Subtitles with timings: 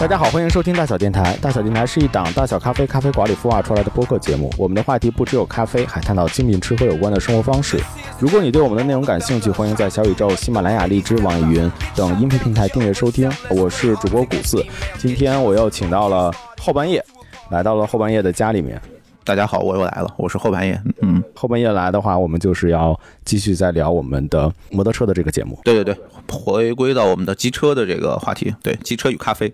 [0.00, 1.36] 大家好，欢迎收听大小电台。
[1.42, 4.50] 大小电台是一档大小咖啡咖啡馆里孵化出来的播客节目。
[4.56, 7.78] 我们的话题不只有咖啡，还探讨精品吃喝有关的生活方式。
[8.18, 13.30] 如果你对我们的内容感兴趣，欢迎在小宇宙、喜马拉雅、荔枝、网易云等音频平台订阅收听。
[13.50, 14.64] 我是主播古四，
[14.96, 17.04] 今天我又请到了后半夜，
[17.50, 18.80] 来到了后半夜的家里面。
[19.22, 20.80] 大家好，我又来了，我是后半夜。
[21.02, 25.60] 嗯，后半夜来的话，我们就是要继续再聊我们的摩托车的这个节目。
[25.62, 25.94] 对对对，
[26.26, 28.54] 回归到我们的机车的这个话题。
[28.62, 29.52] 对，机车与咖啡。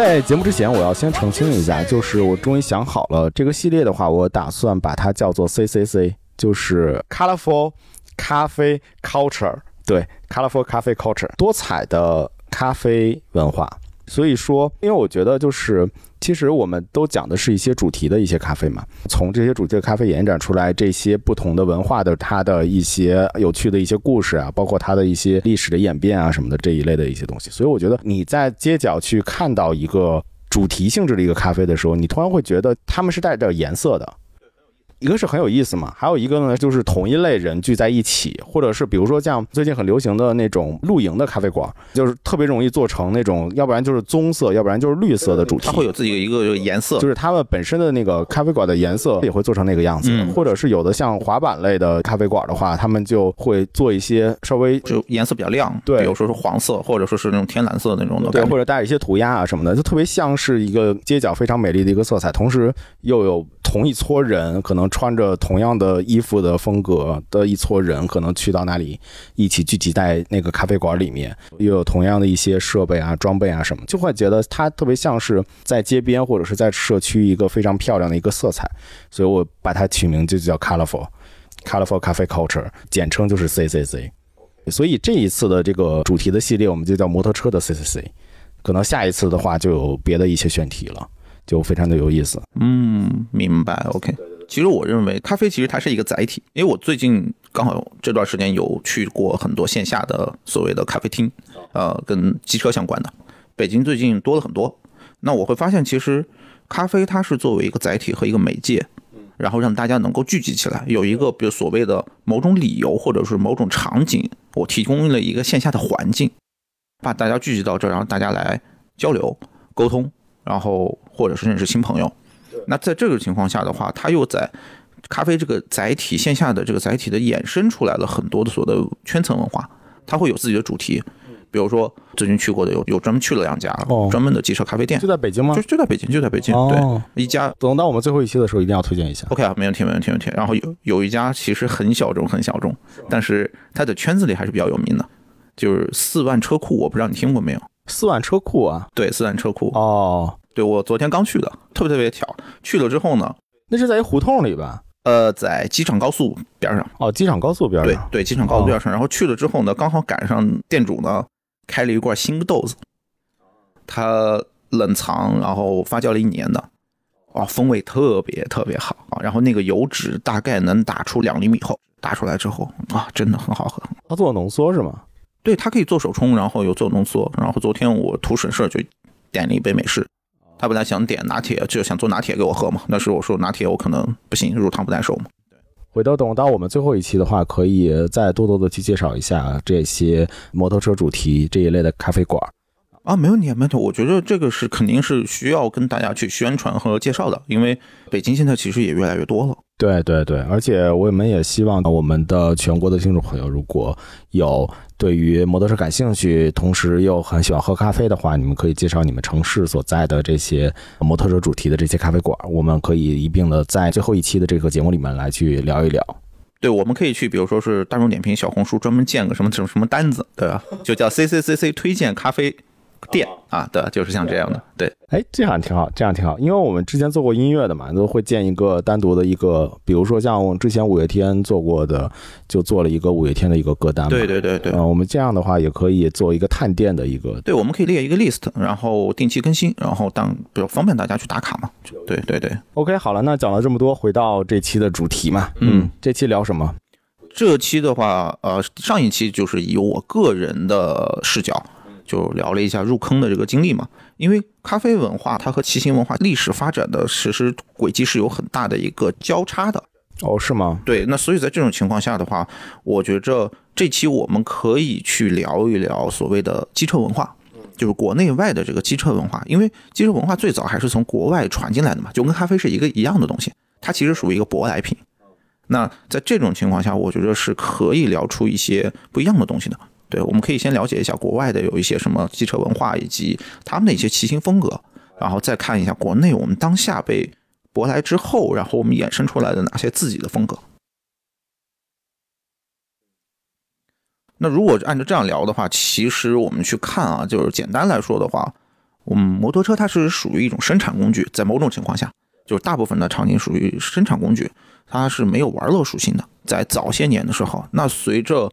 [0.00, 7.74] 在节目之前，我要先澄清一下，就是我终于想好了，这个系列的话，我打算把它叫做 CCC，就是 Colorful
[8.16, 13.68] 咖啡 Culture，对，Colorful 咖啡 Culture，多彩的咖啡文化。
[14.10, 15.88] 所以说，因为我觉得就是，
[16.20, 27.50] 其实我们都讲的是一些主题的一些咖啡嘛，从这些主题的咖啡延展出来这些不同的文化的它的一些有趣的一些故事啊，包括它的一些历史的演变啊什么的这一类的一些东西。
[27.50, 34.12] 所以我觉得你在街角去看到一个主题性质的一个咖啡的时候，你突然会觉得他们是带着颜色的。
[35.00, 45.66] 一个是很有意思嘛，还有一个呢，就是同一类人聚在一起，或者是比如说像最近很流行的那种露营的咖啡馆，就是特别容易做成那种，要不然就是棕色，要不然就是绿色的主题。
[45.66, 56.00] 它会有自己的一个颜色，就是他们本身的那个咖啡馆的颜色也会做成那个样子，嗯或者是有的像滑板类的咖啡馆的话，他们就会做一些稍微就颜色比较亮，对。
[56.00, 58.30] 比如说是黄色，或者说是那种天蓝色那种的。
[58.30, 68.98] 对，或者带一些涂鸦啊什么的，就特别像是一个街角非常美丽的一个色彩，同时又有同一撮人，可能穿着同样的衣服的风格的一撮人，可能去到那里
[69.36, 78.68] 一起聚集在那个咖啡馆里面，又有同样的一些设备啊、装备啊什么，就会觉得它特别像是在街边或者是在社区一个非常漂亮的一个色彩，
[79.08, 81.06] 所以我把它取名就叫 colorful。
[81.64, 84.10] Colorful Cafe Culture，简称就是 CCC。
[84.66, 88.02] 所以这一次的这个主题的系列，我们就叫摩托车的 CCC。
[88.62, 91.08] 可能下一次的话，就有别的一些选题了，
[91.50, 92.40] 就非常的有意思。
[92.60, 93.74] 嗯，明白。
[93.90, 94.14] OK。
[94.46, 101.28] 其实我认为咖啡其实它是一个载体，因为我最近刚好这段时间有去过很多线下的所谓的咖啡厅，
[101.72, 103.12] 呃，跟机车相关的。
[103.56, 104.78] 北京最近多了很多。
[105.20, 106.24] 那我会发现，其实
[106.68, 108.86] 咖啡它是作为一个载体和一个媒介，
[109.36, 116.30] 然后让大家能够聚集起来，有一个比如所谓的某种理由或者是某种场景，我提供了一个线下的环境，
[117.02, 118.60] 把大家聚集到这，然后大家来
[118.96, 119.36] 交流、
[119.74, 120.10] 沟通，
[120.50, 122.12] 然后或者是认识新朋友。
[122.66, 124.50] 那在这个情况下的话，他又在
[125.08, 129.68] 咖啡这个载体线下的这个载体的衍生出来了很多的所谓的圈层文化，
[130.04, 131.00] 他会有自己的主题。
[131.52, 135.62] 比如说最近去过的有有专门去了两家哦专门的机车咖啡店就，在北京吗就？
[135.62, 139.26] 就在北京，就在北京，哦对，一家等到我们最后一期的时候，一定要推荐一下。
[139.30, 140.30] OK 啊，没问题，没问题，没问题。
[140.36, 142.72] 然后有有一家其实很小众，很小众，
[143.08, 145.04] 但是它的圈子里还是比较有名的，
[145.56, 147.60] 就是四万车库，我不知道你听过没有？
[147.86, 152.26] 四万车库啊，对，四万车库，哦，对我昨天刚去的，特别特别巧。
[152.62, 153.34] 去了之后呢，
[153.68, 154.82] 那是在一胡同里吧？
[155.04, 157.92] 呃，在机场高速边上，哦，机场高速边上。
[158.10, 158.92] 对对，机场高速边上。
[158.92, 161.24] 然后去了之后呢，刚好赶上店主呢
[161.66, 162.74] 开了一罐新豆子，
[163.86, 166.62] 他冷藏然后发酵了一年的，
[167.32, 169.22] 哇，风味特别特别好啊。
[169.22, 173.82] 然后那个油脂大概能打出两厘米厚，打出来之后啊，真的很好喝。
[174.06, 175.04] 他做浓缩是吗？
[175.42, 177.32] 对，它可以做手冲，然后有做浓缩。
[177.38, 178.78] 然后昨天我图省事就
[179.32, 180.06] 点了一杯美式。
[180.60, 182.82] 他本来想点拿铁，就想做拿铁给我喝嘛。
[182.88, 185.24] 那时候我说拿铁我可能不行，乳糖不耐受嘛。
[185.88, 192.38] 回头等到我们最后一期的话，可以再多多的去介绍一下这些摩托车主题这一类的咖啡馆。
[193.04, 193.76] 啊，没问题，没问题。
[193.78, 199.56] 我觉得这个是肯定是需要跟大家去宣传和介绍的，因为北京现在其实也越来越多了。
[199.80, 203.96] 对对对，而且我们也希望我们的全国的听众朋友，如果
[204.32, 204.68] 有
[204.98, 216.06] 对于摩托车感兴趣，同时又很喜欢喝咖啡的话，你们可以介绍你们城市所在的这些摩托车主题的这些咖啡馆，我们可以一并的在最后一期的这个节目里面来去聊一聊。
[216.60, 220.62] 对，我们可以去，比如说是大众点评、小红书专门建个什么什么什么单子，对吧？
[220.84, 222.54] 就叫 C C C C 推荐咖啡
[223.10, 224.92] 店啊，对，就是像这样的，对。
[225.08, 232.10] 哎，这样挺好，这样挺好，因为我们之前做过音乐的嘛，都会建一个单独的一个，比如说像我之前五月天做过的，
[232.46, 234.10] 就做了一个五月天的一个歌单嘛。
[234.10, 237.40] 对对对对嗯、我们这样的话也可以做一个探店的一个。
[237.40, 241.68] 对，我们可以列一个 list，然后定期更新，然后当比较方便大家去打卡嘛。
[242.06, 245.50] 对对对，OK，好了，那讲了这么多，回到这期的主题嘛。
[245.60, 246.74] 嗯，这期聊什么？
[247.32, 251.62] 这期的话，呃，上一期就是以我个人的视角
[252.10, 253.86] 就聊了一下入坑的这个经历嘛。
[254.16, 259.82] 因为咖啡文化它和骑行文化历史发展的实施轨迹是有很大的一个交叉的。
[260.22, 260.80] 哦，是吗？
[260.84, 262.46] 对，那所以在这种情况下的话，
[262.84, 267.34] 我觉着这期我们可以去聊一聊所谓的机车文化，
[267.74, 274.94] 就是国内外的这个机车文化，因为机车文化最早还是从国外传进来的嘛，就跟咖啡是一个一样的东西，它其实属于一个舶来品。
[275.68, 279.80] 那在这种情况下，我觉得是可以聊出一些不一样的东西的。
[280.10, 284.80] 对，我们可以先了解一下国外的有一些什么机车文化，以及他们的一些骑行风格，
[285.18, 287.32] 然后再看一下国内我们当下被
[287.72, 290.58] 舶来之后，然后我们衍生出来的哪些自己的风格。
[294.38, 298.54] 那如果按照这样聊的话，其实我们去看啊，就是简单来说的话，
[299.04, 302.10] 我们摩托车它是属于一种生产工具，在某种情况下，
[302.46, 304.50] 就是大部分的场景属于生产工具，
[304.86, 306.24] 它是没有玩乐属性的。
[306.46, 308.50] 在早些年的时候，那随着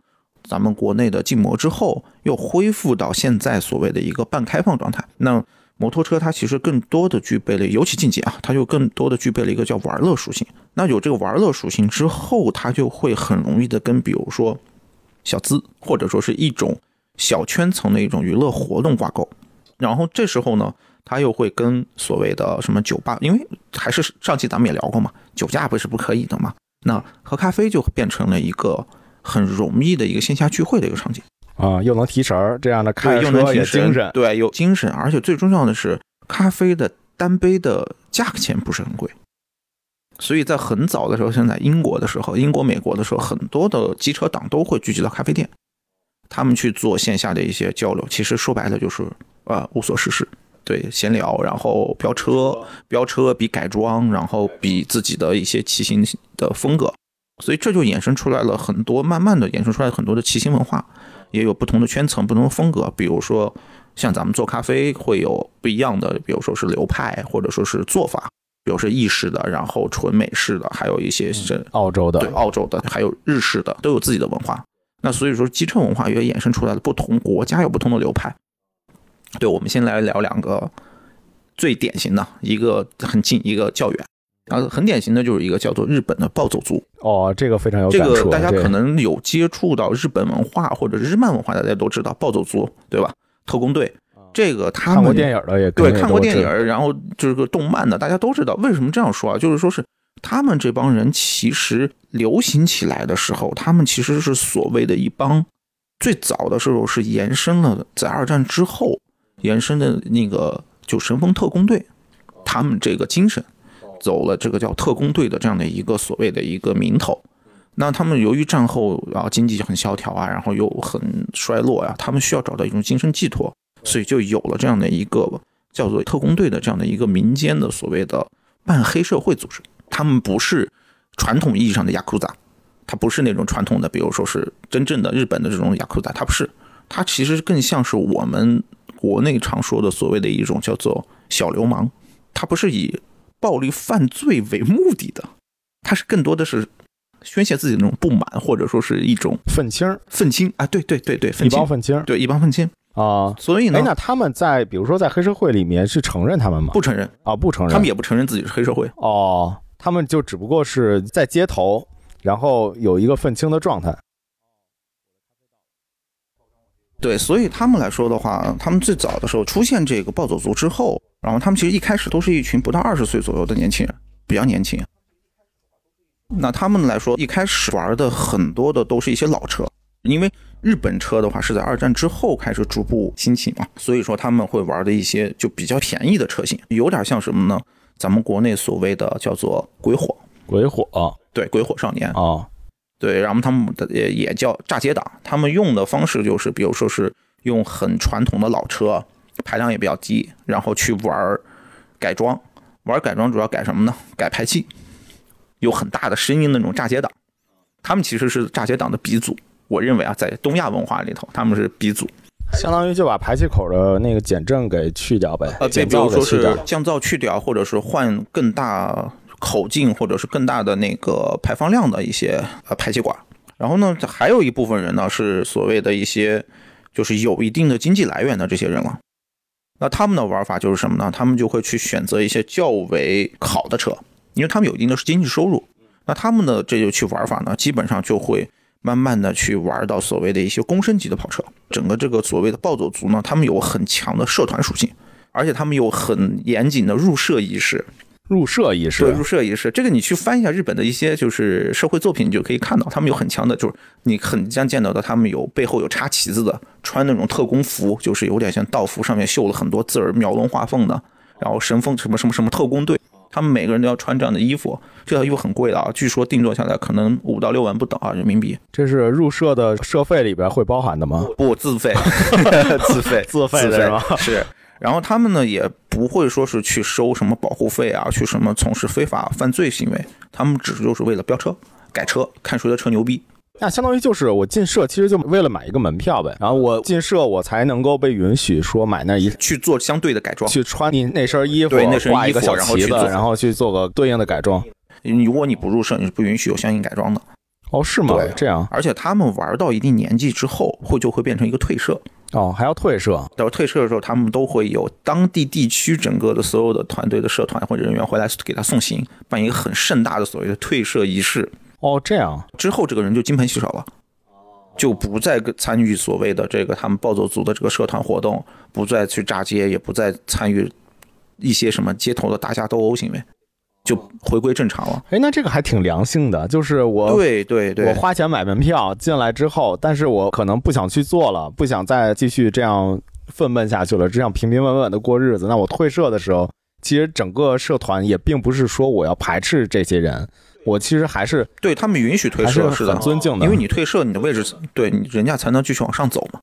[0.47, 5.03] 咱们国内的禁摩之后，又恢复到现在所谓的一个半开放状态。
[5.17, 5.43] 那
[5.75, 10.47] 摩托车它其实更多的具备了，尤其进阶啊，它就更多的具备了一个叫玩乐属性。
[10.73, 14.57] 那有这个玩乐属性之后，它就会很容易的跟比如说
[15.23, 16.75] 小资或者说是一种
[17.17, 19.27] 小圈层的一种娱乐活动挂钩。
[19.77, 20.73] 然后这时候呢，
[21.05, 26.53] 它又会跟所谓的什么酒吧，因为还是上期咱们也聊过嘛，酒驾不是不可以的嘛。
[26.85, 28.83] 那喝咖啡就变成了一个
[29.27, 31.21] 很容易的一个线下聚会的一个场景。
[31.55, 34.11] 啊，又能提神儿，这样的开对，着又能车也提神精神。
[34.13, 39.09] 对，有精神，而且最重要的是，咖啡的单杯的价钱不是很贵，
[40.19, 45.49] 所以在很早的时候，像在英国的时候，英国、美国的时候，很多的机车党都会聚集到咖啡店，
[46.29, 48.05] 他们去做线下的一些交流。
[48.07, 49.03] 其实说白了就是
[49.45, 50.27] 呃无所事事，
[50.63, 52.55] 对，闲聊，然后飙车、
[52.87, 56.05] 飙车比改装，然后比自己的一些骑行
[56.37, 56.93] 的风格，
[57.43, 60.85] 所以这就衍生出来了很多，慢慢的衍生出来很多的骑行文化。
[61.31, 62.91] 也有不同的圈层、不同的风格。
[62.95, 63.53] 比如说，
[63.95, 68.29] 像咱们做咖啡会有不一样的，比如说是流派，或者说是做法，
[68.63, 74.63] 比如说意式的，然后纯美式的，还有一些是澳洲的对澳洲的，还有日式的，都有自己的文化。
[75.01, 78.33] 那所以说，机车文化也衍生出来了不同国家有不同的流派。
[79.37, 80.71] 对，我们先来聊两个
[81.57, 84.05] 最典型的，一个很近，一个较远。
[84.47, 88.25] 然后很典型的就是一个叫做日本的暴走族，哦，这个非常有这感触。
[88.25, 93.13] 个大家可能有接触到日本文化或者日漫文化，大家都知道暴走族，对吧？
[93.45, 93.93] 特工队，
[94.33, 98.53] 这个他们看过电影的也对看过电影然后这个动漫的，大家都知道。
[98.55, 99.37] 为什么这样说啊？
[99.37, 99.83] 就是说是
[100.21, 105.45] 他们这帮人其实流行起来的时候，他们其实是所谓的一帮
[105.99, 108.99] 最早的时候是延伸了在二战之后
[109.41, 111.85] 延伸的那个就神风特工队，
[112.43, 113.43] 他们这个精神
[113.99, 117.21] 走了这个叫特工队的这样的一个所谓的一个名头。
[117.75, 120.99] 那他们由于战后啊经济很萧条啊，然后又很
[121.33, 125.39] 衰落呀、他们需要找到一种精神寄托，所以就有了这样的一个
[125.71, 128.25] 叫做特工队的这样的一个民间的所谓的
[128.65, 129.61] 半黑社会组织。
[129.89, 130.69] 他们不是
[131.17, 132.33] 传统意义上的雅库扎，
[132.87, 136.49] 他不是那种传统的，比如说是真正的日本的这种雅库扎，他不是，
[136.89, 138.63] 他其实更像是我们
[138.95, 141.89] 国内常说的所谓的一种叫做小流氓，
[142.33, 142.99] 他不是以
[143.39, 145.23] 暴力犯罪为目的的，
[145.81, 146.67] 他是更多的是
[147.21, 152.69] 宣泄自己的那种不满，或者说是一种愤青儿，愤青啊，对对对对，一愤青帮，愤青对一帮愤青。
[152.93, 153.33] 啊。
[153.37, 156.71] 所以呢哎，，那他们在比如说在黑社会里面是承认他们吗？
[156.73, 157.73] 不承认，啊，不承认。
[157.73, 158.89] 他们也不承认自己是黑社会。
[158.95, 161.87] 哦，他们就只不过是在街头，
[162.21, 163.95] 然后有一个愤青的状态。
[166.99, 173.95] 对，所以他们来说的话，他们最早的时候出现这个暴走族之后，然后他们其实一开始都是一群不到二十岁左右的年轻人，
[174.25, 174.83] 比较年轻。
[176.37, 179.65] 那他们来说，一开始玩的很多的都是一些老车，
[180.03, 180.31] 因为
[180.61, 187.59] 日本车的话是在二战之后开始逐步兴起嘛，所以说他们会玩的一些就比较便宜的车型，有点像什么呢？
[187.97, 190.87] 咱们国内所谓的叫做鬼火，鬼火。
[191.33, 192.47] 对，鬼火少年，啊，
[192.99, 199.05] 对，然后他们的也也叫炸街党，他们用的方式就是，比如说是用很传统的老车，
[199.43, 201.37] 排量也比较低，然后去玩
[201.99, 202.39] 改装，
[202.83, 203.93] 玩改装主要改什么呢？
[204.15, 204.65] 改排气，
[205.59, 207.11] 有很大的声音那种炸街党，
[207.81, 209.35] 他们其实是炸街党的鼻祖。
[209.67, 212.09] 我认为啊，在东亚文化里头，他们是鼻祖。
[212.53, 216.57] 相当于就把排气口的那个减震给去掉呗，呃，对，减比如说是。
[216.65, 223.13] 降噪去掉，或者是换更大口径，或者是更大的那个排放量的一些呃排气管。
[223.57, 226.45] 然后呢，还有一部分人呢是所谓的一些
[226.93, 228.97] 就是有一定的经济来源的这些人了。
[229.79, 231.11] 那他们的玩法就是什么呢？
[231.11, 233.95] 他们就会去选择一些较为好的车，
[234.33, 235.63] 因为他们有一定的经济收入。
[236.05, 238.49] 那他们的这就去玩法呢，基本上就会
[238.81, 241.43] 慢慢的去玩到所谓的一些公升级的跑车。
[241.69, 244.89] 整个这个所谓的暴走族呢，他们有很强的社团属性，
[245.31, 247.85] 而且他们有很严谨的入社仪式。
[248.27, 249.03] 入社仪式。
[249.03, 261.01] 对，入社仪式，这个你去翻一下日本的一些就是社会作品，你就可以看到，他们有很强的，就是你很将见到的，他们有背后有插旗子的，穿那种特工服，就是有点像道服，上面绣了很多字儿，描龙画凤的，
[261.39, 262.99] 然后神风什么什么什么特工队，
[263.31, 271.25] 他们每个人都要穿这样的衣服，这套衣服很贵的啊，据说定做下来可能五到六万不等啊人民币，这是入社的社费里边会包含的吗？
[271.37, 271.93] 不自费，
[272.87, 274.45] 自费，自费的是吗是。
[274.79, 281.55] 然后他们呢也不会说是去收什么保护费啊，去什么从事非法犯罪行为，他们只是就是为了飙车、
[281.91, 283.21] 改车，看谁的车牛逼。
[283.59, 286.37] 那相当于就是我进社，其实就为了买一个门票呗。
[286.39, 290.47] 然后我进社，我才能够被允许说买那一去做相对的改装。
[290.47, 294.63] 去穿你那身衣服，对那身衣服然后去做然后去做个对应的改装。
[295.01, 297.19] 你如果你不入社，你是不允许有相应改装的。
[297.71, 298.31] 哦，是吗对？
[298.35, 301.99] 这样而且他们玩到一定年纪之后，会就会变成一个退社。
[302.33, 311.49] 哦，还要退社到退社的时候，他们都会有当地地区整个的所有的团队的社团或者人员回来给他送行，办一个很盛大的所谓的退社仪式。
[311.79, 313.85] 哦，这样之后，这个人就金盆洗手了，
[314.75, 318.43] 就不再参与所谓的这个他们暴走族的这个社团活动，
[318.73, 320.69] 不再去炸街，也不再参与
[321.37, 323.23] 一些什么街头的打架斗殴行为，
[323.87, 325.01] 就回归正常了。
[325.11, 335.47] 哎，那这个还挺良性的，就是我对对对，我花钱买门票进来之后，但是我可能不想去做了，不想再继续这样愤懑下去了，这样平平稳稳的过日子。
[335.47, 336.49] 那我退社的时候，
[336.81, 340.27] 其实整个社团也并不是说我要排斥这些人，
[340.65, 346.41] 我其实还是对他们允许退社是的，尊敬的，因为你退社，你的位置对你人家才能继续往上走嘛。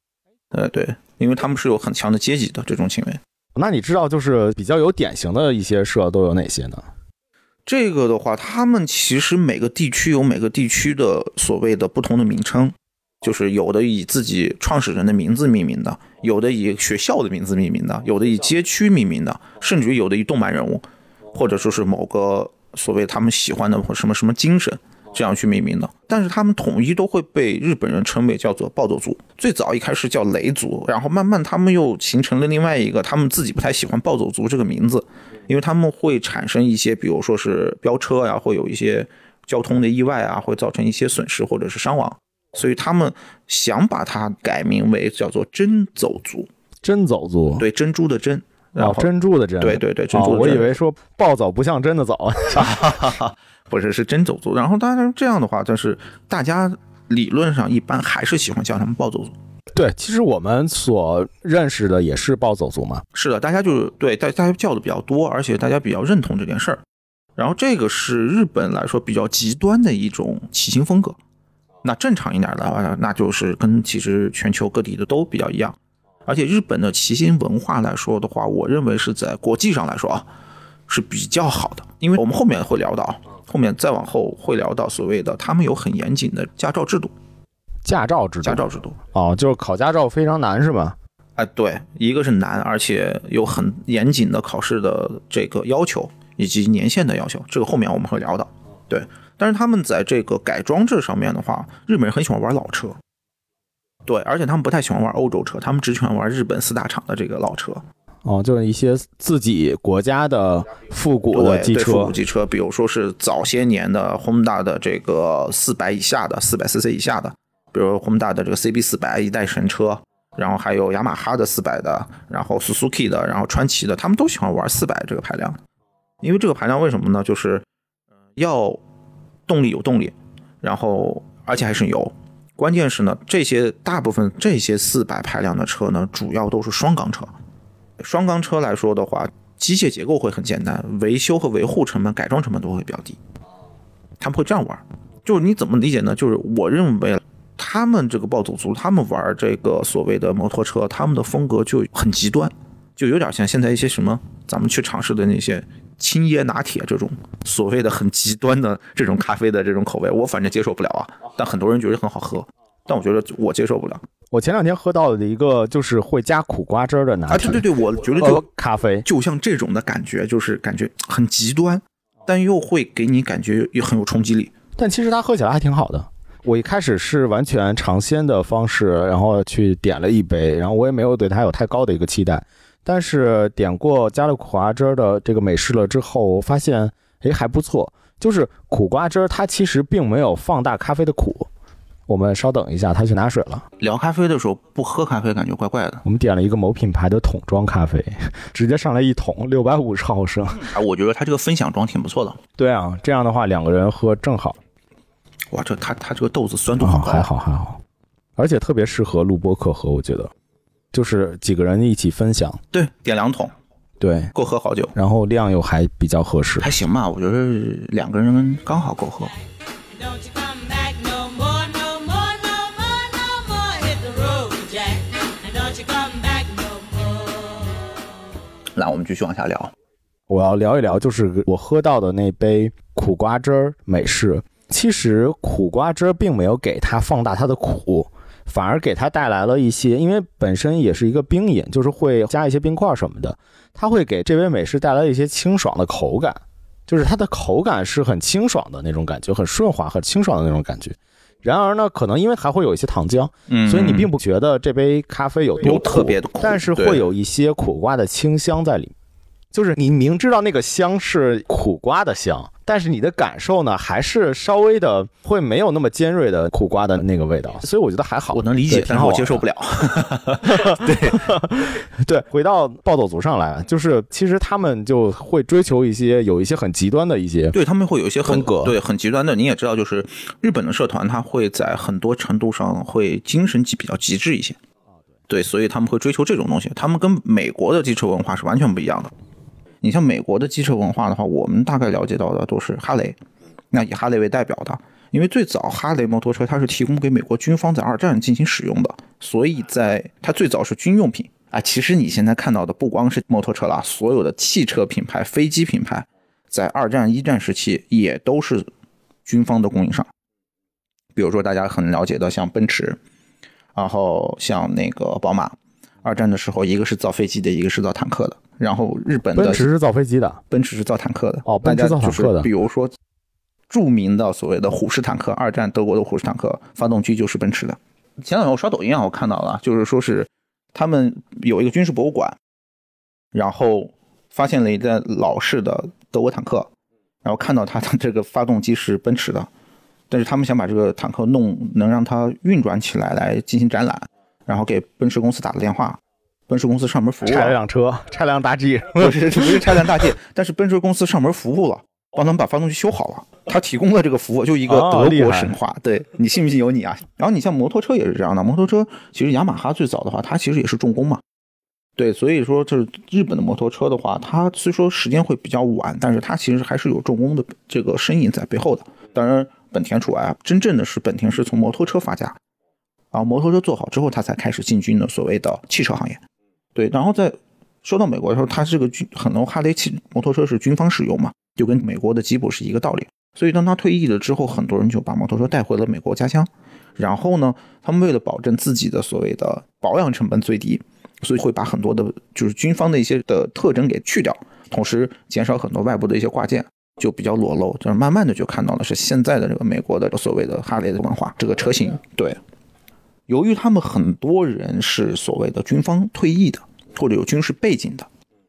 [0.56, 3.12] 呃，对，因为他们是有很强的阶级的这种行为。
[3.56, 6.82] 那你知道就是比较有典型的一些社都有哪些呢？
[7.64, 12.70] 这个的话，他们其实每个地区有每个地区的所谓的不同的名称，
[13.22, 20.82] 就是有的以自己创始人的名字命名的，有的以学校的名字命名的，有的以街区命名的，甚至于有的以动漫人物，
[21.32, 24.78] 或者说是某个所谓他们喜欢的或什么什么精神。
[25.14, 25.88] 这样去命名的。
[26.06, 29.16] 但是他们统一都会被日本人称为叫做暴走族。
[29.38, 35.04] 最早一开始叫雷族，然后慢慢他们又形成了另外一个，他们自己不太喜欢暴走族这个名字。
[35.46, 39.06] 因为他们会产生一些，比如说是飙车呀，会有一些
[39.44, 42.16] 交通的意外啊，会造成一些损失或者是伤亡，
[42.54, 43.12] 所以他们
[43.46, 46.48] 想把它改名为叫做真走族，
[46.80, 48.40] 真走族，对珍珠的珍，
[48.72, 52.16] 然哦后，珍珠的珍，对对对珍珠我以为说暴走不像真的走，
[53.70, 55.96] 不是是真走族，然后当然这样的话，但是
[56.28, 56.70] 大家
[57.08, 59.30] 理论上一般还是喜欢叫他们暴走族。
[59.74, 63.02] 对，其实我们所认识的也是暴走族嘛。
[63.14, 66.78] 是的，大家就是对大大家叫的比较多，而且大家比较认同这件事儿。
[67.34, 71.12] 然后这个是日本来说比较极端的一种骑行风格。
[71.82, 75.74] 那正常一点的话，那就是跟其实全球各地的都比较一样。
[76.26, 80.24] 而且日本的骑行文化来说的话，我认为是在国际上来说啊
[80.86, 87.10] 是比较好的，因为我们后面会聊到，后面再往后会聊到所谓的他们有很严谨的驾照制度，
[87.82, 88.92] 驾照制度，驾照制度。
[89.12, 90.96] 哦，就是考驾照非常难是吧？
[91.34, 98.48] 哎，对，一个是难，而且有很严谨的考试的这个要求，以及年限的要求，这个后面我们会聊到。
[98.88, 99.02] 对，
[99.36, 102.94] 但是他们在这个改装这上面的话，日本人很喜欢玩老车。
[104.06, 107.74] 对，而且他们不太喜欢玩欧洲车，他们只喜欢玩日本四大厂的这个老车。
[108.24, 117.30] 哦，就是一些自己国家的复古的机对对，复车古，机车，比如说是早些年的 Honda 的这个四百以下的、四百 CC 以下的，
[117.70, 120.00] 比如 Honda 的这个 CB 四百一代神车，
[120.38, 125.54] 然后还有雅马哈的四百的，然后 Suzuki 的，然后川崎的，他们都喜欢玩四百这个排量，
[126.22, 127.22] 因为这个排量为什么呢？
[127.22, 127.62] 就是
[128.08, 128.74] 呃要
[129.46, 130.10] 动力有动力，
[130.62, 132.10] 然后而且还省油。
[132.56, 137.28] 关键是呢，这些大部分这些四百排量的车呢，主要都是双缸车。
[138.02, 143.16] 双缸车来说的话，机械结构会很简单，维修和维护成本、改装成本都会比较低。
[144.18, 144.78] 他们会这样玩，
[145.24, 146.14] 就是你怎么理解呢？
[146.14, 147.20] 就是我认为
[147.56, 152.50] 他们这个暴走族，他们玩这个所谓的摩托车，他们的风格就很极端，
[152.96, 155.62] 就有点像现在一些什么咱们去尝试的那些
[155.98, 157.08] 青椰拿铁这种
[157.44, 161.06] 所谓的很极端的这种咖啡的这种口味，我反正接受不了啊。
[161.36, 162.46] 但很多人觉得很好喝，
[162.86, 164.00] 但我觉得我接受不了
[164.30, 167.36] 我前两天喝到的一个就是会加苦瓜汁儿的拿啊！
[167.36, 171.80] 铁，对对对，我觉得就呃咖啡，就像这种的感觉，就是感觉很极端，
[172.26, 174.50] 但又会给你感觉也很有冲击力。
[174.76, 176.04] 但其实它喝起来还挺好的。
[176.42, 182.44] 我一开始是完全尝鲜的方式，然后去点了一杯，然后我也没有对它有太高的一个期待。
[182.82, 187.90] 但是点过加了苦瓜汁儿的这个美式了之后，我发现诶还不错。
[188.20, 191.46] 就是苦瓜汁儿它其实并没有放大咖啡的苦，
[192.06, 193.62] 我们稍等一下，他去拿水了。
[193.78, 196.00] 聊咖啡的时候不喝咖啡感觉怪怪的。
[196.04, 198.04] 我们点了一个某品牌的桶装咖啡，
[198.52, 200.44] 直接上来一桶六百五十毫升。
[200.44, 202.34] 啊，我觉得它这个分享装挺不错的。
[202.56, 204.54] 对啊，这样的话两个人喝正好。
[205.50, 207.80] 哇，这它它这个豆子酸度啊，很高，还好还好，
[208.34, 210.28] 而且特别适合录播课喝，我觉得，
[210.92, 213.48] 就是几个人一起分享，对，点两桶
[213.98, 216.60] 对，够喝好久，然后量又还比较合适。
[216.60, 217.46] 还行吧，我觉得
[217.88, 219.26] 两个人刚好够喝。
[228.84, 229.72] 那，我们继续往下聊。
[230.26, 234.42] 我要聊一聊，就是我喝到的那杯苦瓜汁儿美式。
[234.68, 238.06] 其实苦瓜汁儿并没有给它放大它的苦，
[238.44, 243.38] 反而给它带来了一些，因为本身也是一个冰饮，就是会加一些冰块什么的，
[243.72, 246.34] 它会给这杯美式带来一些清爽的口感，
[246.86, 250.90] 就是它的口感是很清爽的那种感觉，很顺滑、很清爽的那种感觉。
[251.44, 253.70] 然而呢，可能因为还会有一些糖浆，嗯。
[253.70, 258.94] 所以你并不觉得这杯咖啡有多苦特别的苦但是会有一些苦瓜的清香在里面。
[259.54, 268.34] 就是你明知道那个香是苦瓜的香，但是你的感受呢，还是稍微的会没有那么尖锐的苦瓜的那个味道，所以我觉得还好。
[268.34, 269.46] 我能理解对，但是我接受不。
[269.46, 269.62] 挺了。
[269.62, 269.74] 好
[270.72, 280.04] 玩的对，回到暴走族上来，就是其实他们就会追求一些有一些很极端的一些对他们会有一些很风格对很极端的，你也知道，就是
[280.40, 284.52] 日本的社团，他会在很多程度上会精神极比较极致一些。
[285.28, 286.68] 对，所以他们会追求这种东西。
[286.74, 289.08] 他们跟美国的机车文化是完全不一样的。
[289.84, 293.14] 你像美国的机车文化的话，我们大概了解到的都是哈雷，
[293.68, 294.76] 那以哈雷为代表的，
[295.10, 301.60] 因为最早哈雷摩托车它是提供给美国军方在二战进行使用的，所以在它最早是军用品啊。
[301.60, 306.06] 其实你现在看到的不光是摩托车啦，所有的汽车品牌、飞机品牌，
[306.48, 308.64] 在二战、一战时期也都是
[309.22, 310.06] 军方的供应商。
[311.14, 312.96] 比如说大家很了解的像奔驰，
[313.74, 315.52] 然后像那个宝马，
[316.00, 318.38] 二战的时候一个是造飞机的，一个是造坦克的。
[318.58, 321.42] 然后日本的奔驰是造飞机的，奔驰是造坦克的。
[321.44, 322.42] 哦奔驰造坦克的。
[322.42, 322.88] 比如说
[323.68, 327.76] 著名的所谓的虎式坦克，二战德国的虎式坦克发动机就是奔驰的。
[328.22, 330.24] 前两天我刷抖音啊，我看到了，就是说是
[330.72, 332.32] 他们有一个军事博物馆，
[333.32, 333.90] 然后
[334.30, 336.64] 发现了一辆老式的德国坦克，
[337.22, 339.48] 然后看到它的这个发动机是奔驰的，
[340.08, 344.00] 但是他们想把这个坦克弄能让它运转起来来进行展览，
[344.44, 345.98] 然后给奔驰公司打了电话，
[346.46, 351.80] 奔驰公司上门服务拆了了，辆车，拆辆大 G，不是不是拆辆大 G， 但是奔驰公司上门服务了，
[352.12, 356.96] 帮他们把发动机修好了，他提供了这个服务，就一个哦德国神话，对你信不信由你啊。
[357.16, 361.18] 然后你像摩托车也是这样的，摩托车其实雅马哈最早的话，它其实也是重工嘛，
[361.96, 368.82] 对，所以说就是日本的摩托车的话，它虽说时间会比较晚，但是它其实还是有重工的这个身影在背后的。
[369.12, 372.26] 当然，本田除外啊，真正的是本田是从摩托车发家，
[373.10, 376.18] 然后摩托车做好之后，它才开始进军的所谓的汽车行业。
[376.74, 377.32] 对，然后在
[377.82, 383.06] 说到美国的时候，它这个军很多哈雷汽摩托车是军方使用嘛，就跟美国的吉普是一个道理。
[383.36, 386.46] 所以当他退役了之后，很多人就把摩托车带回了美国家乡。
[386.96, 390.80] 然后呢，他们为了保证自己的所谓的保养成本最低，
[391.22, 394.32] 所以会把很多的就是军方的一些的特征给去掉，
[394.70, 396.64] 同时减少很多外部的一些挂件，
[397.02, 397.76] 就比较裸露。
[397.80, 402.32] 就是慢慢的就看到了是现在的这个美国的所谓的哈雷的文化，这个车型对。
[403.26, 406.60] 由于他们很多人是所谓的军方退役的，
[406.98, 408.06] 或者有军事背景的，